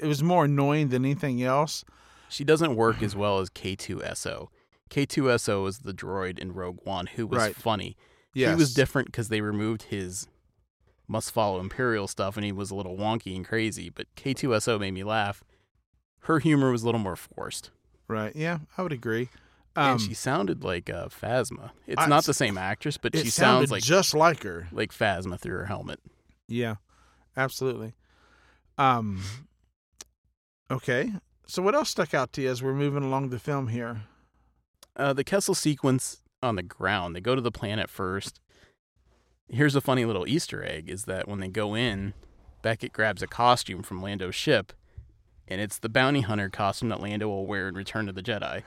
[0.00, 1.84] It was more annoying than anything else.
[2.28, 4.48] She doesn't work as well as K2SO.
[4.90, 7.56] K2SO is the droid in Rogue One who was Right.
[7.56, 7.96] funny.
[8.34, 8.50] Yes.
[8.50, 10.28] He was different because they removed his
[11.08, 14.90] must follow Imperial stuff and he was a little wonky and crazy, but K2SO made
[14.92, 15.42] me laugh.
[16.20, 17.70] Her humor was a little more forced.
[18.08, 18.34] Right.
[18.34, 19.28] Yeah, I would agree.
[19.76, 21.70] Um, and she sounded like uh, Phasma.
[21.86, 24.68] It's I- not the same actress, but she sounds like just like her.
[24.72, 26.00] like Phasma through her helmet.
[26.48, 26.76] Yeah,
[27.36, 27.94] absolutely.
[28.78, 29.22] Um.
[30.70, 31.12] Okay.
[31.46, 34.02] So what else stuck out to you as we're moving along the film here?
[34.96, 37.14] Uh, the Kessel sequence on the ground.
[37.14, 38.40] They go to the planet first.
[39.48, 42.14] Here's a funny little Easter egg: is that when they go in,
[42.62, 44.72] Beckett grabs a costume from Lando's ship,
[45.48, 48.62] and it's the bounty hunter costume that Lando will wear in Return of the Jedi.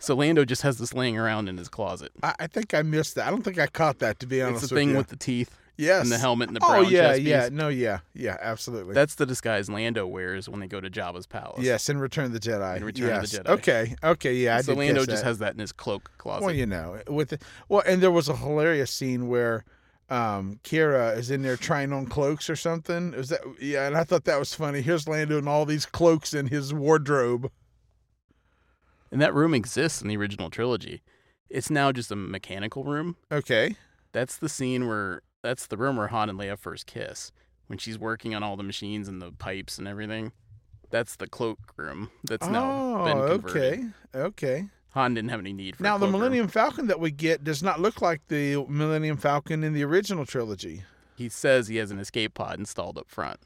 [0.00, 2.12] So Lando just has this laying around in his closet.
[2.22, 3.26] I, I think I missed that.
[3.26, 4.64] I don't think I caught that to be honest.
[4.64, 4.96] It's the with thing you.
[4.96, 6.02] with the teeth yes.
[6.02, 7.50] and the helmet and the Oh brown yeah, chest yeah, piece.
[7.52, 8.94] no, yeah, yeah, absolutely.
[8.94, 11.62] That's the disguise Lando wears when they go to Jabba's palace.
[11.62, 12.76] yes, in Return of the Jedi.
[12.76, 13.38] In Return of the.
[13.38, 13.48] Jedi.
[13.48, 14.56] Okay, okay, yeah.
[14.58, 16.44] I so Lando just has that in his cloak closet.
[16.44, 19.64] Well, you know, with the, well, and there was a hilarious scene where
[20.10, 23.12] um Qi'ra is in there trying on cloaks or something.
[23.12, 23.86] Was that yeah?
[23.86, 24.82] And I thought that was funny.
[24.82, 27.50] Here's Lando and all these cloaks in his wardrobe.
[29.10, 31.02] and that room exists in the original trilogy.
[31.50, 33.16] It's now just a mechanical room.
[33.30, 33.76] Okay,
[34.12, 37.30] That's the scene where that's the room where Han and Leia first kiss.
[37.66, 40.32] When she's working on all the machines and the pipes and everything.
[40.90, 43.92] That's the cloak room that's now oh, been converted.
[44.14, 44.66] okay, okay.
[44.92, 46.06] Han didn't have any need for Now the.
[46.06, 50.26] Millennium Falcon that we get does not look like the Millennium Falcon in the original
[50.26, 50.84] trilogy.
[51.16, 53.40] He says he has an escape pod installed up front.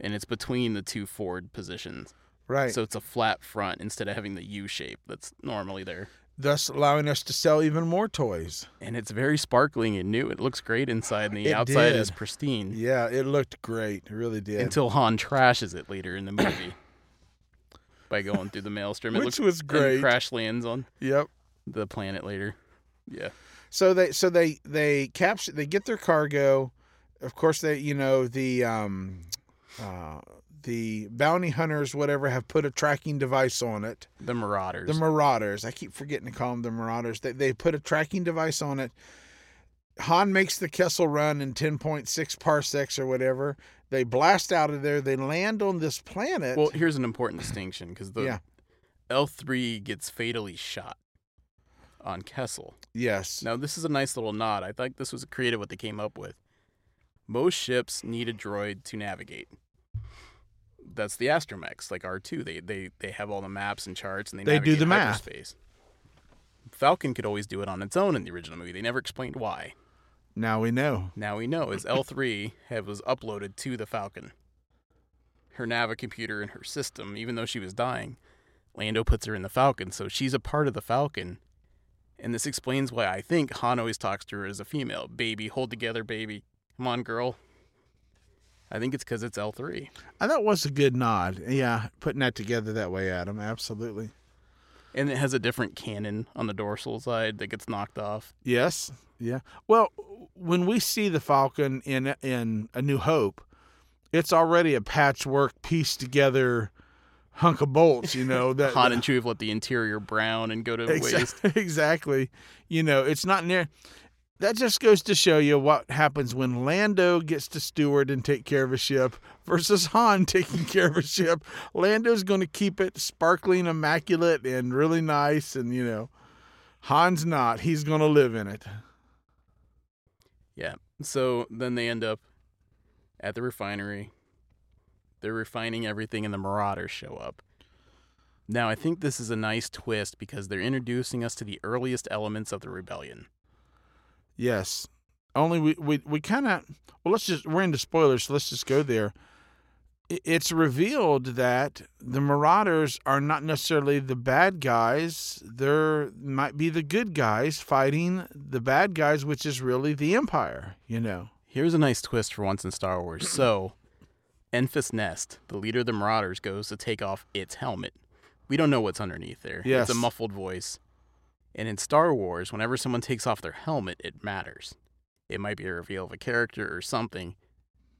[0.00, 2.14] And it's between the two forward positions.
[2.48, 2.72] Right.
[2.72, 6.08] So it's a flat front instead of having the U shape that's normally there.
[6.40, 8.66] thus allowing us to sell even more toys.
[8.80, 10.28] And it's very sparkling and new.
[10.30, 12.72] It looks great inside, and the It outside is pristine.
[12.74, 14.04] Yeah, it looked great.
[14.06, 14.60] It really did.
[14.60, 16.74] Until Han trashes it later in the movie
[18.10, 19.16] by going through the maelstrom.
[19.16, 20.00] It Which looks, was and great.
[20.00, 21.28] crash lands on yep.
[21.66, 22.56] the planet later.
[23.10, 23.30] Yeah.
[23.70, 26.72] So they so they they capture they get their cargo.
[27.22, 29.22] Of course they you know the um
[29.80, 30.20] uh
[30.64, 34.08] the bounty hunters whatever have put a tracking device on it.
[34.20, 34.88] The Marauders.
[34.88, 35.64] The marauders.
[35.64, 37.20] I keep forgetting to call them the marauders.
[37.20, 38.92] They they put a tracking device on it.
[40.00, 43.56] Han makes the Kessel run in 10.6 parsecs or whatever.
[43.90, 45.00] They blast out of there.
[45.00, 46.56] They land on this planet.
[46.56, 48.38] well, here's an important distinction because the Yeah.
[49.10, 50.96] L3 gets fatally shot
[52.00, 52.76] on Kessel.
[52.94, 53.42] yes.
[53.42, 54.62] Now, this is a nice little nod.
[54.62, 56.34] I think this was creative what they came up with.
[57.26, 59.48] Most ships need a droid to navigate.
[60.92, 62.44] That's the astromechs, like R2.
[62.44, 65.24] They they they have all the maps and charts, and they They do the math.
[66.72, 68.72] Falcon could always do it on its own in the original movie.
[68.72, 69.74] They never explained why.
[70.34, 71.10] Now we know.
[71.16, 74.32] Now we know is L3 have was uploaded to the Falcon.
[75.54, 78.16] Her Nava computer and her system, even though she was dying,
[78.74, 81.38] Lando puts her in the Falcon, so she's a part of the Falcon.
[82.18, 85.08] And this explains why I think Han always talks to her as a female.
[85.08, 86.44] Baby, hold together, baby.
[86.76, 87.36] Come on, girl.
[88.70, 89.78] I think it's because it's L3.
[89.78, 89.88] And
[90.20, 91.42] uh, that was a good nod.
[91.48, 93.40] Yeah, putting that together that way, Adam.
[93.40, 94.10] Absolutely.
[94.94, 98.34] And it has a different cannon on the dorsal side that gets knocked off.
[98.42, 98.90] Yes.
[99.18, 99.40] Yeah.
[99.68, 99.92] Well,
[100.34, 103.42] when we see the Falcon in in A New Hope,
[104.12, 106.70] it's already a patchwork pieced together
[107.32, 110.64] hunk of bolts, you know, that Han and Chewie have let the interior brown and
[110.64, 111.12] go to waste.
[111.14, 111.52] Exactly.
[111.62, 112.30] exactly.
[112.68, 113.68] You know, it's not near
[114.40, 118.46] that just goes to show you what happens when Lando gets to steward and take
[118.46, 121.44] care of a ship versus Han taking care of a ship.
[121.74, 125.54] Lando's going to keep it sparkling, immaculate, and really nice.
[125.54, 126.08] And, you know,
[126.80, 127.60] Han's not.
[127.60, 128.64] He's going to live in it.
[130.56, 130.74] Yeah.
[131.02, 132.20] So then they end up
[133.20, 134.10] at the refinery.
[135.20, 137.42] They're refining everything, and the Marauders show up.
[138.48, 142.08] Now, I think this is a nice twist because they're introducing us to the earliest
[142.10, 143.26] elements of the rebellion.
[144.36, 144.88] Yes.
[145.34, 146.64] Only we, we, we kind of,
[147.04, 149.12] well, let's just, we're into spoilers, so let's just go there.
[150.08, 155.40] It's revealed that the Marauders are not necessarily the bad guys.
[155.44, 160.74] They're might be the good guys fighting the bad guys, which is really the Empire,
[160.88, 161.28] you know.
[161.46, 163.28] Here's a nice twist for once in Star Wars.
[163.28, 163.74] So,
[164.52, 167.94] Enfys Nest, the leader of the Marauders, goes to take off its helmet.
[168.48, 169.62] We don't know what's underneath there.
[169.64, 169.88] Yes.
[169.88, 170.80] It's a muffled voice.
[171.54, 174.74] And in Star Wars, whenever someone takes off their helmet, it matters.
[175.28, 177.34] It might be a reveal of a character or something.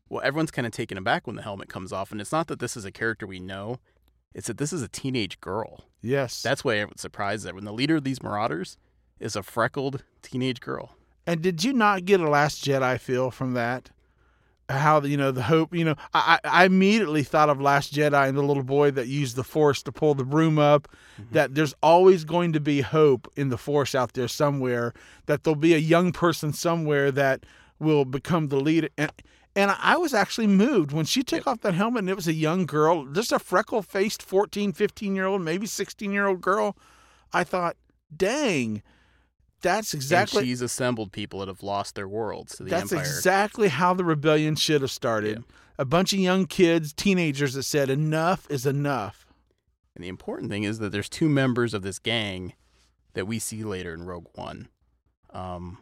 [0.08, 2.58] Well, everyone's kind of taken aback when the helmet comes off, and it's not that
[2.58, 3.78] this is a character we know.
[4.34, 5.84] It's that this is a teenage girl.
[6.02, 6.42] Yes.
[6.42, 8.76] That's why everyone's surprised that when the leader of these Marauders
[9.18, 10.96] is a freckled teenage girl.
[11.26, 13.90] And did you not get a Last Jedi feel from that?
[14.70, 15.74] How you know the hope?
[15.74, 19.36] You know, I I immediately thought of Last Jedi and the little boy that used
[19.36, 20.88] the Force to pull the broom up.
[21.20, 21.34] Mm-hmm.
[21.34, 24.94] That there's always going to be hope in the Force out there somewhere.
[25.26, 27.44] That there'll be a young person somewhere that
[27.78, 28.88] will become the leader.
[28.96, 29.10] And
[29.56, 32.32] and I was actually moved when she took off that helmet and it was a
[32.32, 36.76] young girl, just a freckle faced 14, 15 year old, maybe 16 year old girl.
[37.32, 37.76] I thought,
[38.16, 38.82] dang,
[39.60, 43.04] that's exactly And she's assembled people that have lost their worlds to the that's Empire.
[43.06, 45.38] exactly how the rebellion should have started.
[45.38, 45.54] Yeah.
[45.78, 49.26] A bunch of young kids, teenagers that said enough is enough.
[49.94, 52.54] And the important thing is that there's two members of this gang
[53.14, 54.68] that we see later in Rogue One.
[55.30, 55.78] Um,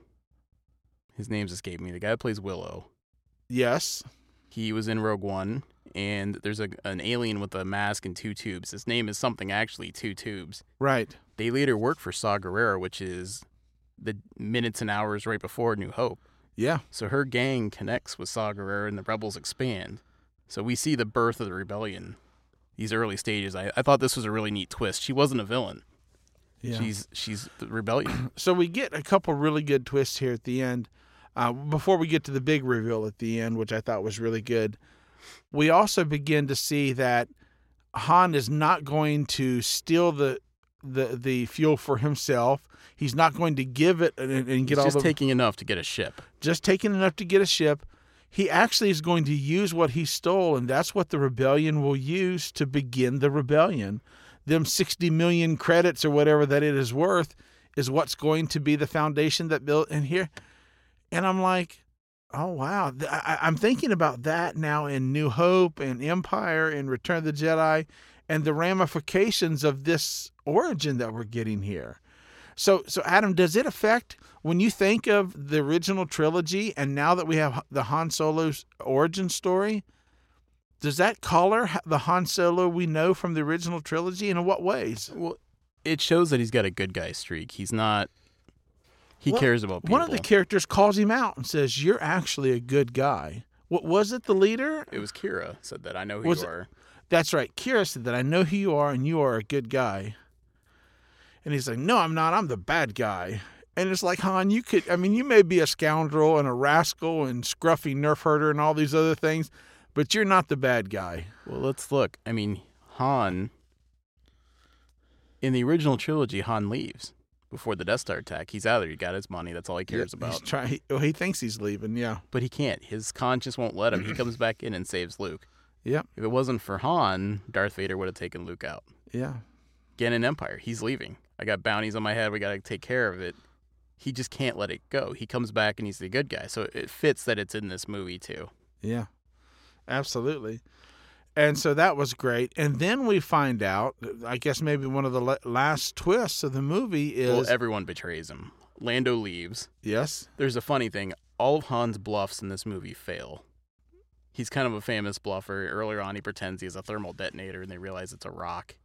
[1.17, 1.91] his name's escaped me.
[1.91, 2.87] The guy that plays Willow.
[3.49, 4.03] Yes.
[4.49, 5.63] He was in Rogue One,
[5.95, 8.71] and there's a an alien with a mask and two tubes.
[8.71, 10.65] His name is something actually, two tubes.
[10.79, 11.15] Right.
[11.37, 13.43] They later work for Saw Gerrera, which is
[14.01, 16.19] the minutes and hours right before New Hope.
[16.57, 16.79] Yeah.
[16.91, 20.01] So her gang connects with Saw Gerrera, and the rebels expand.
[20.49, 22.17] So we see the birth of the rebellion.
[22.77, 23.55] These early stages.
[23.55, 25.03] I, I thought this was a really neat twist.
[25.03, 25.83] She wasn't a villain.
[26.61, 26.79] Yeah.
[26.79, 28.31] She's she's the rebellion.
[28.37, 30.89] so we get a couple really good twists here at the end.
[31.37, 34.19] Uh, before we get to the big reveal at the end, which I thought was
[34.19, 34.77] really good,
[35.53, 37.29] we also begin to see that
[37.95, 40.39] Han is not going to steal the
[40.95, 42.63] the the fuel for himself.
[42.97, 45.57] He's not going to give it and, and get He's all just the taking enough
[45.57, 46.21] to get a ship.
[46.41, 47.87] just taking enough to get a ship.
[48.31, 51.97] He actually is going to use what he stole, and that's what the rebellion will
[51.97, 54.03] use to begin the rebellion.
[54.45, 57.35] Them 60 million credits or whatever that it is worth
[57.77, 59.91] is what's going to be the foundation that built.
[59.91, 60.29] in here,
[61.11, 61.85] and I'm like,
[62.35, 62.93] oh, wow.
[63.11, 67.33] I, I'm thinking about that now in New Hope and Empire and Return of the
[67.33, 67.87] Jedi
[68.29, 72.01] and the ramifications of this origin that we're getting here.
[72.57, 77.15] So, so Adam, does it affect when you think of the original trilogy and now
[77.15, 79.85] that we have the Han Solo's origin story?
[80.81, 84.63] Does that color the Han Solo we know from the original trilogy, and in what
[84.63, 85.11] ways?
[85.15, 85.37] Well,
[85.85, 87.53] it shows that he's got a good guy streak.
[87.53, 88.11] He's not.
[89.19, 89.93] He Well, cares about people.
[89.95, 93.85] One of the characters calls him out and says, "You're actually a good guy." What
[93.85, 94.25] was it?
[94.25, 94.85] The leader?
[94.93, 95.97] it was Qi'ra said that.
[95.97, 96.69] I know who Was you it- are.
[97.11, 97.55] That's right.
[97.57, 98.15] Qi'ra said that.
[98.15, 100.17] I know who you are, and you are a good guy.
[101.45, 102.35] And he's like, "No, I'm not.
[102.35, 103.41] I'm the bad guy."
[103.77, 104.89] And it's like, Han, you could.
[104.91, 108.61] I mean, you may be a scoundrel and a rascal and scruffy nerf herder and
[108.61, 109.51] all these other things,
[109.95, 111.27] but you're not the bad guy.
[111.47, 112.19] Well, let's look.
[112.27, 112.61] I mean,
[112.95, 113.51] Han.
[115.41, 117.15] In the original trilogy, Han leaves
[117.51, 118.51] before the Death Star attack.
[118.51, 118.89] He's out there.
[118.89, 119.53] He got his money.
[119.53, 120.45] That's all he cares He's about.
[120.45, 120.81] trying.
[120.91, 121.97] Well, he thinks he's leaving.
[121.97, 122.19] Yeah.
[122.33, 122.85] But he can't.
[122.85, 124.05] His conscience won't let him.
[124.05, 125.47] He comes back in and saves Luke.
[125.85, 126.07] Yep.
[126.17, 128.85] If it wasn't for Han, Darth Vader would have taken Luke out.
[129.13, 129.35] Yeah.
[129.95, 131.17] Again, in Empire, he's leaving.
[131.39, 132.31] I got bounties on my head.
[132.33, 133.35] We got to take care of it.
[133.97, 135.13] He just can't let it go.
[135.13, 136.47] He comes back and he's the good guy.
[136.47, 138.51] So it fits that it's in this movie too.
[138.83, 139.07] Yeah,
[139.89, 140.61] absolutely.
[141.37, 142.53] And so that was great.
[142.57, 143.95] And then we find out,
[144.27, 148.31] I guess maybe one of the last twists of the movie is Well, everyone betrays
[148.31, 148.53] him.
[148.81, 149.69] Lando leaves.
[149.83, 151.13] yes, There's a funny thing.
[151.39, 153.45] All of Han's bluffs in this movie fail.
[154.39, 155.69] He's kind of a famous bluffer.
[155.69, 158.77] Earlier on, he pretends he has a thermal detonator, and they realize it's a rock.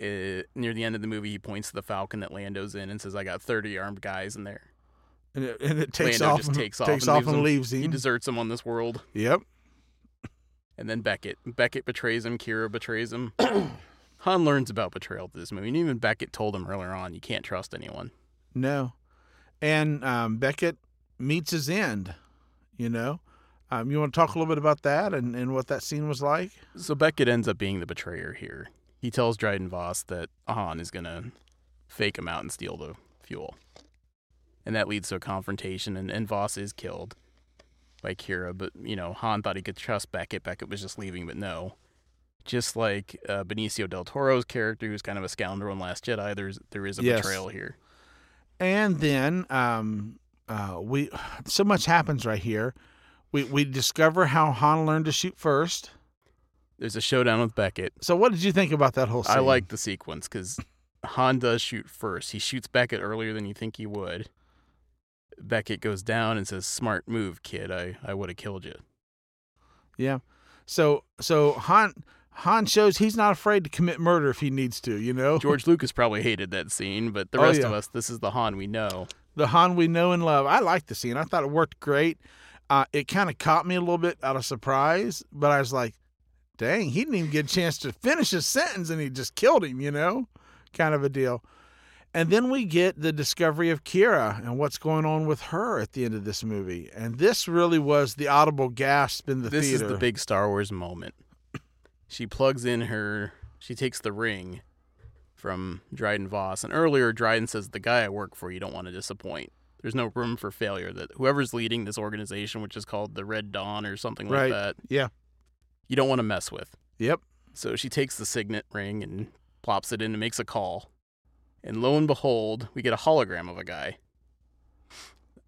[0.00, 2.90] Uh near the end of the movie, he points to the Falcon that Lando's in
[2.90, 4.60] and says, "I got 30 armed guys in there."
[5.34, 7.28] and it, and it takes Lando off, just and, takes off takes and off leaves
[7.28, 7.44] and him.
[7.44, 7.82] leaves him.
[7.82, 9.02] He deserts him on this world.
[9.12, 9.40] yep.
[10.76, 11.38] And then Beckett.
[11.44, 12.38] Beckett betrays him.
[12.38, 13.32] Qi'ra betrays him.
[14.18, 15.68] Han learns about betrayal through this movie.
[15.68, 18.10] And even Beckett told him earlier on, you can't trust anyone.
[18.54, 18.92] No,
[19.60, 20.76] and um, Beckett
[21.18, 22.14] meets his end.
[22.76, 23.20] You know,
[23.70, 26.08] um, you want to talk a little bit about that and, and what that scene
[26.08, 26.50] was like?
[26.76, 28.68] So Beckett ends up being the betrayer here.
[29.00, 31.24] He tells Dryden Voss that Han is going to
[31.86, 33.54] fake him out and steal the fuel.
[34.66, 37.14] And that leads to a confrontation, and, and Voss is killed
[38.02, 38.56] by Qi'ra.
[38.56, 40.42] But, you know, Han thought he could trust Beckett.
[40.42, 41.76] Beckett was just leaving, but no.
[42.44, 46.34] Just like uh, Benicio del Toro's character, who's kind of a scoundrel in Last Jedi,
[46.34, 47.20] there's there is a Yes.
[47.20, 47.76] betrayal here.
[48.58, 51.10] And then um, uh, we
[51.46, 52.74] so much happens right here.
[53.32, 55.90] We we discover how Han learned to shoot first.
[56.78, 57.92] There's a showdown with Beckett.
[58.00, 59.36] So what did you think about that whole scene?
[59.36, 60.58] I like the sequence because
[61.04, 62.32] Han does shoot first.
[62.32, 64.28] He shoots Beckett earlier than you think he would.
[65.40, 67.70] Beckett goes down and says, "Smart move, kid.
[67.70, 68.74] I, I would have killed you."
[69.96, 70.18] Yeah.
[70.66, 71.92] So so Han
[72.30, 74.96] Han shows he's not afraid to commit murder if he needs to.
[74.98, 77.66] You know, George Lucas probably hated that scene, but the Oh, rest yeah.
[77.66, 79.06] of us, this is the Han we know.
[79.36, 80.46] the Han we know and love.
[80.46, 81.16] I liked the scene.
[81.16, 82.18] I thought it worked great.
[82.70, 85.72] Uh, it kind of caught me a little bit out of surprise, but I was
[85.72, 85.94] like,
[86.58, 89.64] dang, he didn't even get a chance to finish his sentence and he just killed
[89.64, 90.28] him, you know?
[90.74, 91.42] Kind of a deal.
[92.14, 95.92] And then we get the discovery of Qi'ra and what's going on with her at
[95.92, 96.90] the end of this movie.
[96.94, 99.78] And this really was the audible gasp in the this theater.
[99.78, 101.14] This is the big Star Wars moment.
[102.08, 104.62] She plugs in her, she takes the ring
[105.34, 106.64] from Dryden Voss.
[106.64, 109.52] And earlier, Dryden says, The guy I work for, you don't want to disappoint.
[109.82, 110.92] There's no room for failure.
[110.92, 114.50] That whoever's leading this organization, which is called the Red Dawn or something Right.
[114.50, 115.08] like that, Yeah.
[115.88, 116.76] you don't want to mess with.
[116.98, 117.20] Yep.
[117.54, 119.28] So she takes the signet ring and
[119.62, 120.90] plops it in and makes a call.
[121.62, 123.98] And lo and behold, we get a hologram of a guy.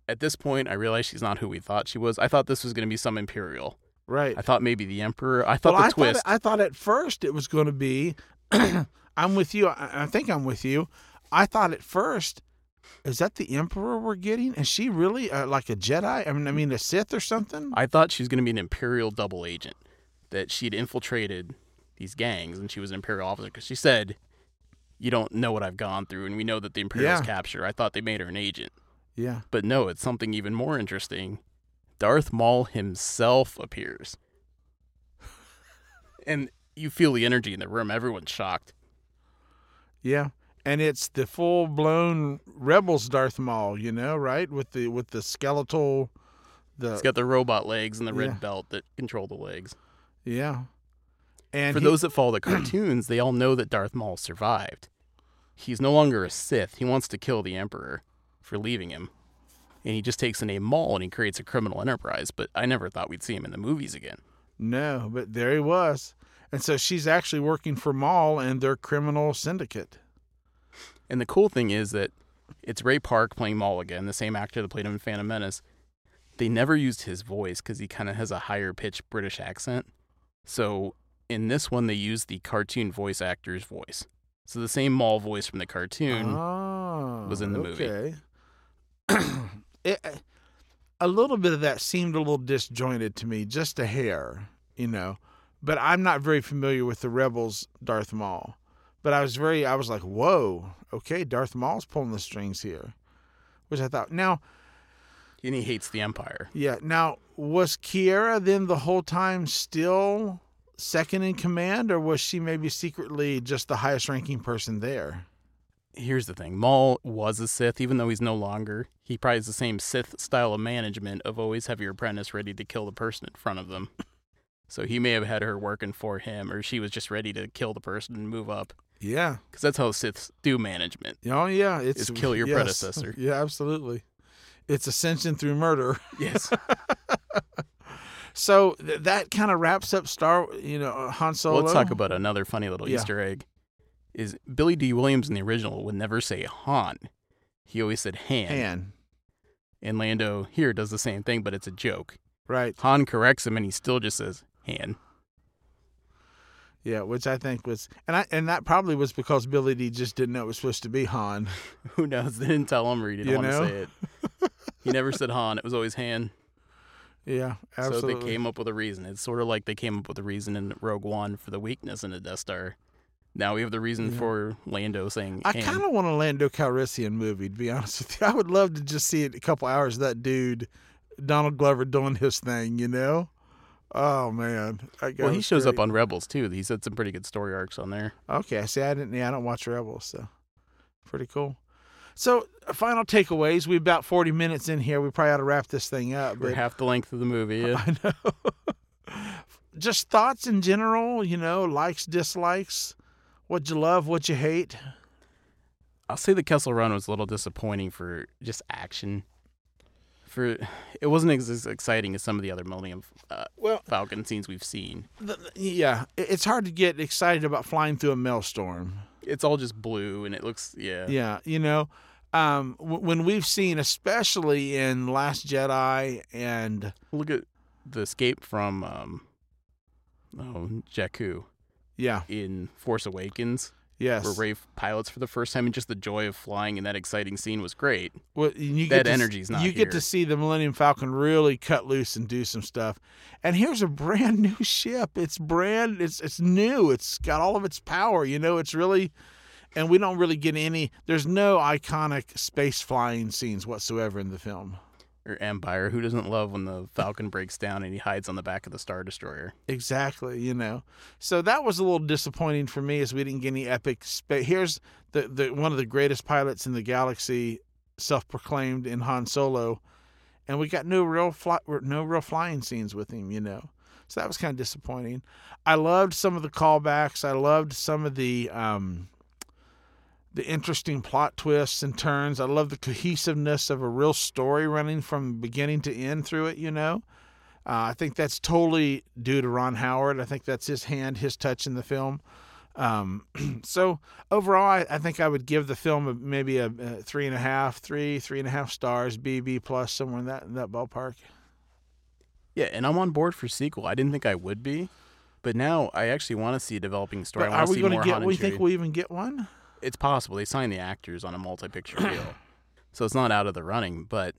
[0.08, 2.18] At this point, I realize she's not who we thought she was.
[2.18, 3.78] I thought this was going to be some Imperial.
[4.08, 4.36] Right.
[4.36, 5.48] I thought maybe the Emperor.
[5.48, 6.24] I thought well, the I twist.
[6.24, 8.16] Thought, I thought at first it was going to be.
[9.16, 9.68] I'm with you.
[9.68, 10.88] I, I think I'm with you.
[11.30, 12.42] I thought at first,
[13.04, 14.54] is that the Emperor we're getting?
[14.54, 16.26] Is she really uh, like a Jedi?
[16.26, 17.72] I mean, I mean a Sith or something?
[17.74, 19.76] I thought she was going to be an Imperial double agent,
[20.30, 21.54] that she'd infiltrated
[21.96, 24.16] these gangs and she was an Imperial officer because she said,
[24.98, 27.24] "You don't know what I've gone through, and we know that the Imperials Yeah.
[27.26, 28.72] capture." I thought they made her an agent,
[29.16, 29.40] yeah.
[29.50, 31.38] but no, it's something even more interesting.
[31.98, 34.16] Darth Maul himself appears,
[36.26, 37.90] and you feel the energy in the room.
[37.90, 38.72] Everyone's shocked.
[40.02, 40.28] Yeah.
[40.64, 44.50] And it's the full blown Rebels Darth Maul, you know, right?
[44.50, 46.10] With the with the skeletal,
[46.78, 48.38] the He's got the robot legs and the red Yeah.
[48.40, 49.74] belt that control the legs.
[50.24, 50.64] yeah.
[51.52, 54.88] And For he- those that follow the cartoons, they all know that Darth Maul survived.
[55.54, 56.76] He's no longer a Sith.
[56.76, 58.02] He wants to kill the Emperor
[58.40, 59.10] for leaving him.
[59.84, 62.30] And he just takes the name Maul and he creates a criminal enterprise.
[62.30, 64.18] But I never thought we'd see him in the movies again.
[64.58, 66.14] no, but there he was,
[66.52, 69.98] and so she's actually working for Maul and their criminal syndicate.
[71.10, 72.12] And the cool thing is that
[72.62, 75.60] it's Ray Park playing Maul again, the same actor that played him in Phantom Menace.
[76.36, 79.86] They never used his voice because he kind of has a higher pitched British accent.
[80.44, 80.94] So
[81.28, 84.06] in this one, they used the cartoon voice actor's voice.
[84.46, 86.34] So the same Maul voice from the cartoon.
[86.34, 87.84] oh, was in the ah, movie.
[87.84, 88.14] okay.
[89.84, 90.10] it, eh,
[91.00, 94.86] a little bit of that seemed a little disjointed to me, just a hair, you
[94.86, 95.18] know.
[95.62, 98.56] But I'm not very familiar with the Rebels Darth Maul.
[99.02, 102.94] But I was very, I was like, whoa, okay, Darth Maul's pulling the strings here,
[103.68, 104.12] which I thought.
[104.12, 104.40] Now,
[105.42, 106.50] and he hates the Empire.
[106.52, 110.40] yeah, now was Qi'ra then the whole time still
[110.76, 115.26] second in command, or was she maybe secretly just the highest ranking person there?
[115.94, 118.88] Here's the thing Maul was a Sith, even though he's no longer.
[119.02, 122.54] He probably has the same Sith style of management of always have your apprentice ready
[122.54, 123.88] to kill the person in front of them.
[124.68, 127.48] So he may have had her working for him, or she was just ready to
[127.48, 128.72] kill the person and move up.
[129.00, 129.38] Yeah.
[129.50, 131.18] Because that's how Siths do management.
[131.26, 132.54] Oh yeah, it's Is kill your yes.
[132.56, 133.14] predecessor.
[133.16, 134.02] Yeah, absolutely.
[134.68, 135.98] It's ascension through murder.
[136.18, 136.50] Yes.
[138.32, 140.46] So th- that kind of wraps up Star.
[140.54, 141.60] You know, uh, Han Solo.
[141.60, 142.96] Let's talk about another funny little Yeah.
[142.96, 143.44] Easter egg.
[144.14, 146.96] Is Billy Dee Williams in the original would never say Han.
[147.64, 148.46] He always said Han.
[148.46, 148.92] Han.
[149.82, 152.18] And Lando here does the same thing, but it's a joke.
[152.48, 152.74] Right.
[152.78, 154.96] Han corrects him and he still just says Han.
[156.82, 160.16] Yeah, which I think was, and I and that probably was because Billy Dee just
[160.16, 161.46] didn't know it was supposed to be Han.
[161.90, 162.38] Who knows?
[162.38, 163.60] They didn't tell him he didn't You want know?
[163.60, 163.74] to say
[164.42, 164.50] it.
[164.82, 165.58] he never said Han.
[165.58, 166.30] It was always Han.
[167.26, 168.14] Yeah, absolutely.
[168.14, 169.04] So they came up with a reason.
[169.04, 171.60] It's sort of like they came up with a reason in Rogue One for the
[171.60, 172.76] weakness in the Death Star.
[173.34, 174.18] Now we have the reason Yeah.
[174.18, 178.20] for Lando saying I kind of want a Lando Calrissian movie, to be honest with
[178.20, 178.26] you.
[178.26, 180.66] I would love to just see it a couple hours of that dude,
[181.24, 183.28] Donald Glover, doing his thing, you know?
[183.92, 184.80] Oh, man.
[185.18, 186.48] Well, he shows up on Rebels too.
[186.50, 188.12] He's had some pretty good story arcs on there.
[188.28, 190.28] Okay, I see, I didn't, yeah, I don't watch Rebels, so
[191.04, 191.56] pretty cool.
[192.14, 193.66] So, uh, final takeaways.
[193.66, 195.00] We're about 40 minutes in here.
[195.00, 196.36] We probably ought to wrap this thing up.
[196.38, 197.58] We're half the length of the movie.
[197.58, 197.82] yeah.
[197.86, 199.22] I know.
[199.78, 202.94] just thoughts in general, you know, likes, dislikes,
[203.46, 204.76] what you love, what you hate.
[206.08, 209.22] I'll say the Kessel Run was a little disappointing for just action.
[210.30, 210.56] For
[211.00, 214.62] it wasn't as exciting as some of the other Millennium uh, Well, Falcon scenes we've
[214.62, 215.08] seen.
[215.20, 219.00] the, yeah, it's hard to get excited about flying through a maelstrom.
[219.22, 221.06] It's all just blue and it looks yeah.
[221.08, 221.88] Yeah, you know,
[222.32, 227.42] um, w- when we've seen, especially in Last Jedi and Look at
[227.84, 229.26] the escape from um,
[230.38, 231.44] oh Jakku
[231.96, 233.72] yeah, in Force Awakens.
[234.00, 234.24] Yes.
[234.24, 236.96] where Rey pilots for the first time, and just the joy of flying in that
[236.96, 238.12] exciting scene was great.
[238.34, 241.86] Well, you That to, energy's not You get to see the Millennium Falcon really cut
[241.86, 242.98] loose and do some stuff.
[243.42, 245.16] And here's a brand new ship.
[245.16, 246.00] It's brand.
[246.00, 246.90] It's it's new.
[246.90, 248.24] It's got all of its power.
[248.24, 249.12] You know, it's really,
[249.76, 250.90] and we don't really get any.
[251.04, 254.78] There's no iconic space flying scenes whatsoever in the film.
[255.30, 258.42] Or Empire, who doesn't love when the Falcon breaks down and he hides on the
[258.42, 259.54] back of the Star Destroyer?
[259.68, 260.82] Exactly, you know.
[261.18, 264.46] So that was a little disappointing for me as we didn't get any epic space.
[264.46, 264.80] Here's
[265.12, 267.60] the, the one of the greatest pilots in the galaxy,
[267.96, 269.80] self-proclaimed in Han Solo,
[270.48, 273.70] and we got no real fly, no real flying scenes with him, you know.
[274.08, 275.22] So that was kind of disappointing.
[275.64, 277.24] I loved some of the callbacks.
[277.24, 279.08] I loved some of the um,
[280.32, 282.40] the interesting plot twists and turns.
[282.40, 286.58] I love the cohesiveness of a real story running from beginning to end through it,
[286.58, 287.02] you know.
[287.66, 290.20] Uh, I think that's totally due to Ron Howard.
[290.20, 292.20] I think that's his hand, his touch in the film.
[292.76, 293.26] Um,
[293.64, 293.98] so
[294.30, 297.34] overall, I, I think I would give the film a, maybe a, a three and
[297.34, 300.54] a half, three, three and a half stars, B, B plus, somewhere in that in
[300.54, 301.14] that ballpark.
[302.54, 303.86] Yeah, and I'm on board for sequel.
[303.86, 304.88] I didn't think I would be,
[305.42, 307.46] but now I actually want to see a developing story.
[307.46, 308.22] But I are want to we see going more to get?
[308.22, 309.48] We think we'll even get one.
[309.82, 312.34] It's possible they signed the actors on a multi-picture deal,
[312.92, 314.04] so it's not out of the running.
[314.04, 314.34] But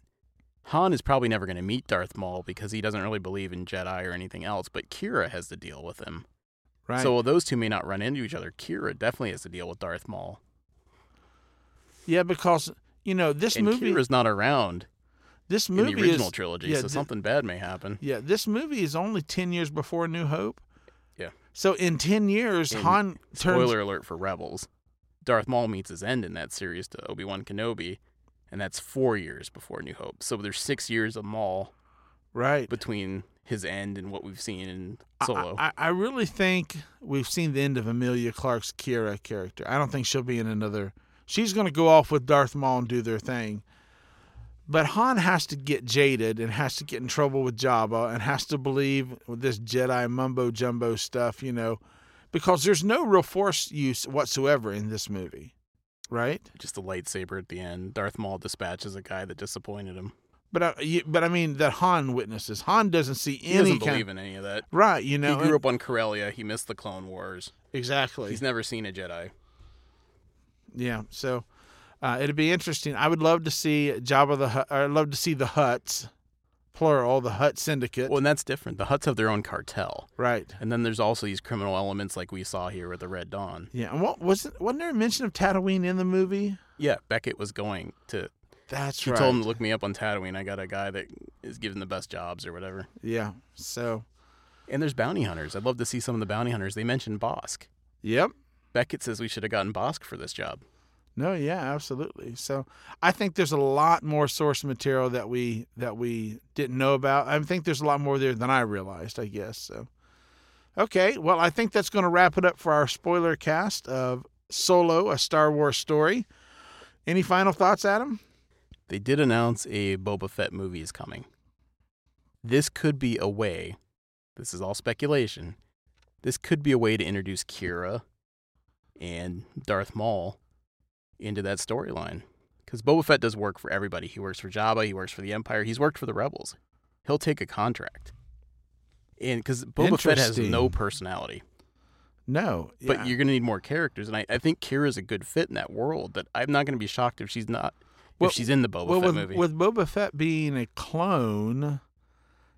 [0.65, 3.65] Han is probably never going to meet Darth Maul because he doesn't really believe in
[3.65, 4.69] Jedi or anything else.
[4.69, 6.25] But Qi'ra has to deal with him.
[6.87, 7.01] Right.
[7.01, 9.67] So while those two may not run into each other, Qi'ra definitely has to deal
[9.69, 10.39] with Darth Maul.
[12.05, 12.71] yeah, because
[13.03, 13.91] you know this and movie.
[13.91, 14.85] Qi'ra's not around
[15.47, 17.97] This in movie the original is trilogy, yeah, so thi- something bad may happen.
[18.01, 20.59] Yeah, this movie is only ten years before New Hope.
[21.17, 21.29] Yeah.
[21.53, 23.61] So in ten years, And Han turns.
[23.63, 24.67] Spoiler alert for Rebels.
[25.23, 27.99] Darth Maul meets his end in that series to Obi Wan Kenobi,
[28.51, 30.23] and that's four years before New Hope.
[30.23, 31.73] So there's six years of Maul
[32.33, 32.69] Right.
[32.69, 35.55] between his end and what we've seen in Solo.
[35.57, 39.65] I, I really think we've seen the end of Emilia Clarke's Qi'ra character.
[39.67, 40.93] I don't think she'll be in another.
[41.25, 43.63] She's going to go off with Darth Maul and do their thing.
[44.67, 48.21] But Han has to get jaded and has to get in trouble with Jabba and
[48.21, 51.79] has to believe this Jedi mumbo jumbo stuff, you know,
[52.31, 55.55] because there's no real force use whatsoever in this movie,
[56.09, 56.41] right?
[56.59, 57.93] Just a lightsaber at the end.
[57.93, 60.13] Darth Maul dispatches a guy that disappointed him.
[60.53, 62.61] But uh, you, but I mean that Han witnesses.
[62.61, 63.91] Han doesn't see He any doesn't kind.
[63.91, 64.65] believe in any of that.
[64.71, 66.29] right, you know he grew up on Corellia.
[66.31, 67.53] He missed the Clone Wars.
[67.71, 68.29] exactly.
[68.31, 69.29] He's never seen a Jedi.
[70.75, 71.43] Yeah, so
[72.01, 72.95] uh, it'd be interesting.
[72.95, 74.71] I would love to see Jabba the Hutt.
[74.71, 76.09] I'd love to see the Hutts,
[76.73, 78.09] plural, all the Hutt Syndicate.
[78.09, 78.77] Well, and that's different.
[78.77, 80.53] The Hutts have their own cartel, right.
[80.59, 83.69] and then there's also these criminal elements like we saw here with the Red Dawn.
[83.73, 86.57] Yeah, and what wasn't wasn't there a mention of Tatooine in the movie?
[86.77, 88.29] Yeah, Beckett was going to.
[88.69, 89.19] That's He right.
[89.19, 90.35] told him to look me up on Tatooine.
[90.37, 91.07] I got a guy that
[91.43, 92.87] is giving the best jobs or whatever.
[93.03, 93.33] Yeah.
[93.53, 94.05] So,
[94.69, 95.57] And there's bounty hunters.
[95.57, 96.73] I'd love to see some of the bounty hunters.
[96.75, 97.63] They mentioned Bossk.
[98.01, 98.31] yep.
[98.71, 100.61] Beckett says we should have gotten Bossk for this job.
[101.15, 102.35] No, yeah, absolutely.
[102.35, 102.65] So,
[103.01, 107.27] I think there's a lot more source material that we that we didn't know about.
[107.27, 109.19] I think there's a lot more there than I realized.
[109.19, 109.87] I guess so.
[110.77, 114.25] Okay, well, I think that's going to wrap it up for our spoiler cast of
[114.49, 116.25] Solo: A Star Wars Story.
[117.05, 118.19] Any final thoughts, Adam?
[118.87, 121.25] They did announce a Boba Fett movie is coming.
[122.43, 123.75] This could be a way,
[124.35, 125.55] this is all speculation,
[126.23, 128.01] this could be a way to introduce Qi'ra
[128.99, 130.39] and Darth Maul
[131.21, 132.23] into that storyline.
[132.65, 134.07] Because Boba Fett does work for everybody.
[134.07, 136.55] He works for Jabba, he works for the Empire, he's worked for the Rebels.
[137.05, 138.13] He'll take a contract.
[139.19, 141.43] And because Boba Fett has no personality.
[142.27, 144.07] No, but you're going to need more characters.
[144.07, 146.13] And I, I think Qi'ra's a good fit in that world.
[146.13, 147.73] That I'm not going to be shocked if she's not,
[148.19, 149.35] Well- if she's in the Boba well, Fett with, movie.
[149.35, 151.81] with Boba Fett being a clone,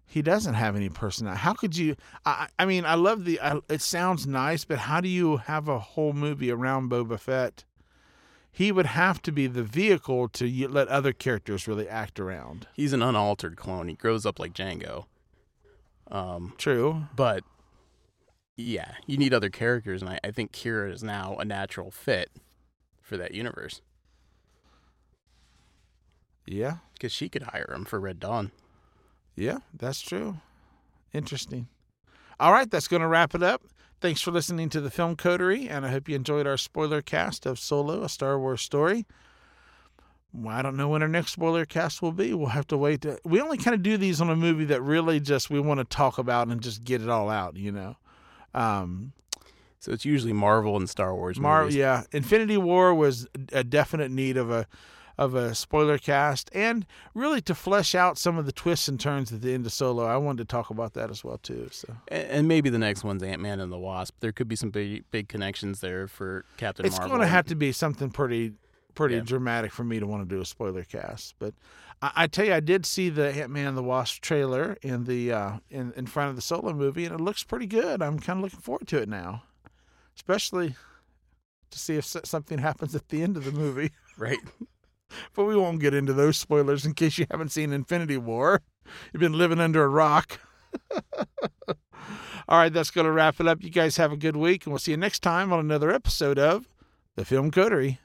[0.05, 1.39] he doesn't have any personality.
[1.41, 1.95] How could you?
[2.26, 3.39] I, I mean, I love the.
[3.41, 7.66] I, it sounds nice, but how do you have a whole movie around Boba Fett?
[8.56, 12.68] He would have to be the vehicle to let other characters really act around.
[12.76, 13.88] He's an unaltered clone.
[13.88, 15.06] He grows up like Jango.
[16.12, 17.06] Um, True.
[17.16, 17.43] but
[18.56, 22.30] yeah, you need other characters, and I, I think Qi'ra is now a natural fit
[23.01, 23.82] for that universe
[26.45, 26.78] Yeah.
[26.93, 28.51] because she could hire him for Red Dawn.
[29.36, 30.38] Yeah, that's true.
[31.12, 31.68] Interesting.
[32.39, 33.64] All right, that's going to wrap it up.
[34.04, 37.45] Thanks for listening to the Film Coterie, and I hope you enjoyed our spoiler cast
[37.45, 39.06] of Solo, a Star Wars story.
[40.34, 42.34] Well, I don't know when our next spoiler cast will be.
[42.34, 43.04] We'll have to wait.
[43.04, 45.78] To, we only kind of do these on a movie that really just we want
[45.80, 47.95] to talk about and just get it all out, you know.
[48.54, 49.14] Um,
[49.80, 51.78] So it's usually Marvel and Star Wars Mar- movies.
[51.78, 54.68] yeah, Infinity War was a definite need of a
[55.18, 59.32] of a spoiler cast and really to flesh out some of the twists and turns
[59.32, 60.05] at the end of Solo.
[60.05, 61.70] I wanted to talk about that as well too.
[61.72, 64.16] So And, maybe the next one's Ant Man and the Wasp.
[64.22, 66.99] There could be some big big connections there for Captain Marvel.
[67.03, 68.53] it's going to have to be something pretty
[68.95, 69.22] pretty Yeah.
[69.22, 71.34] dramatic for me to want to do a spoiler cast.
[71.39, 71.53] But
[72.01, 75.03] I, I tell you, I did see the Ant Man and the Wasp trailer in
[75.05, 78.01] the uh, in in front of the Solo movie, and it looks pretty good.
[78.01, 79.43] I'm kind of looking forward to it now,
[80.16, 80.76] especially
[81.72, 83.91] to see if something happens at the end of the movie.
[84.18, 84.38] right.
[85.34, 88.61] But we won't get into those spoilers in case you haven't seen Infinity War.
[89.11, 90.39] You've been living under a rock.
[92.47, 93.64] All right, that's going to wrap it up.
[93.64, 96.38] You guys have a good week, and we'll see you next time on another episode
[96.38, 96.68] of
[97.16, 97.99] The Film Coterie.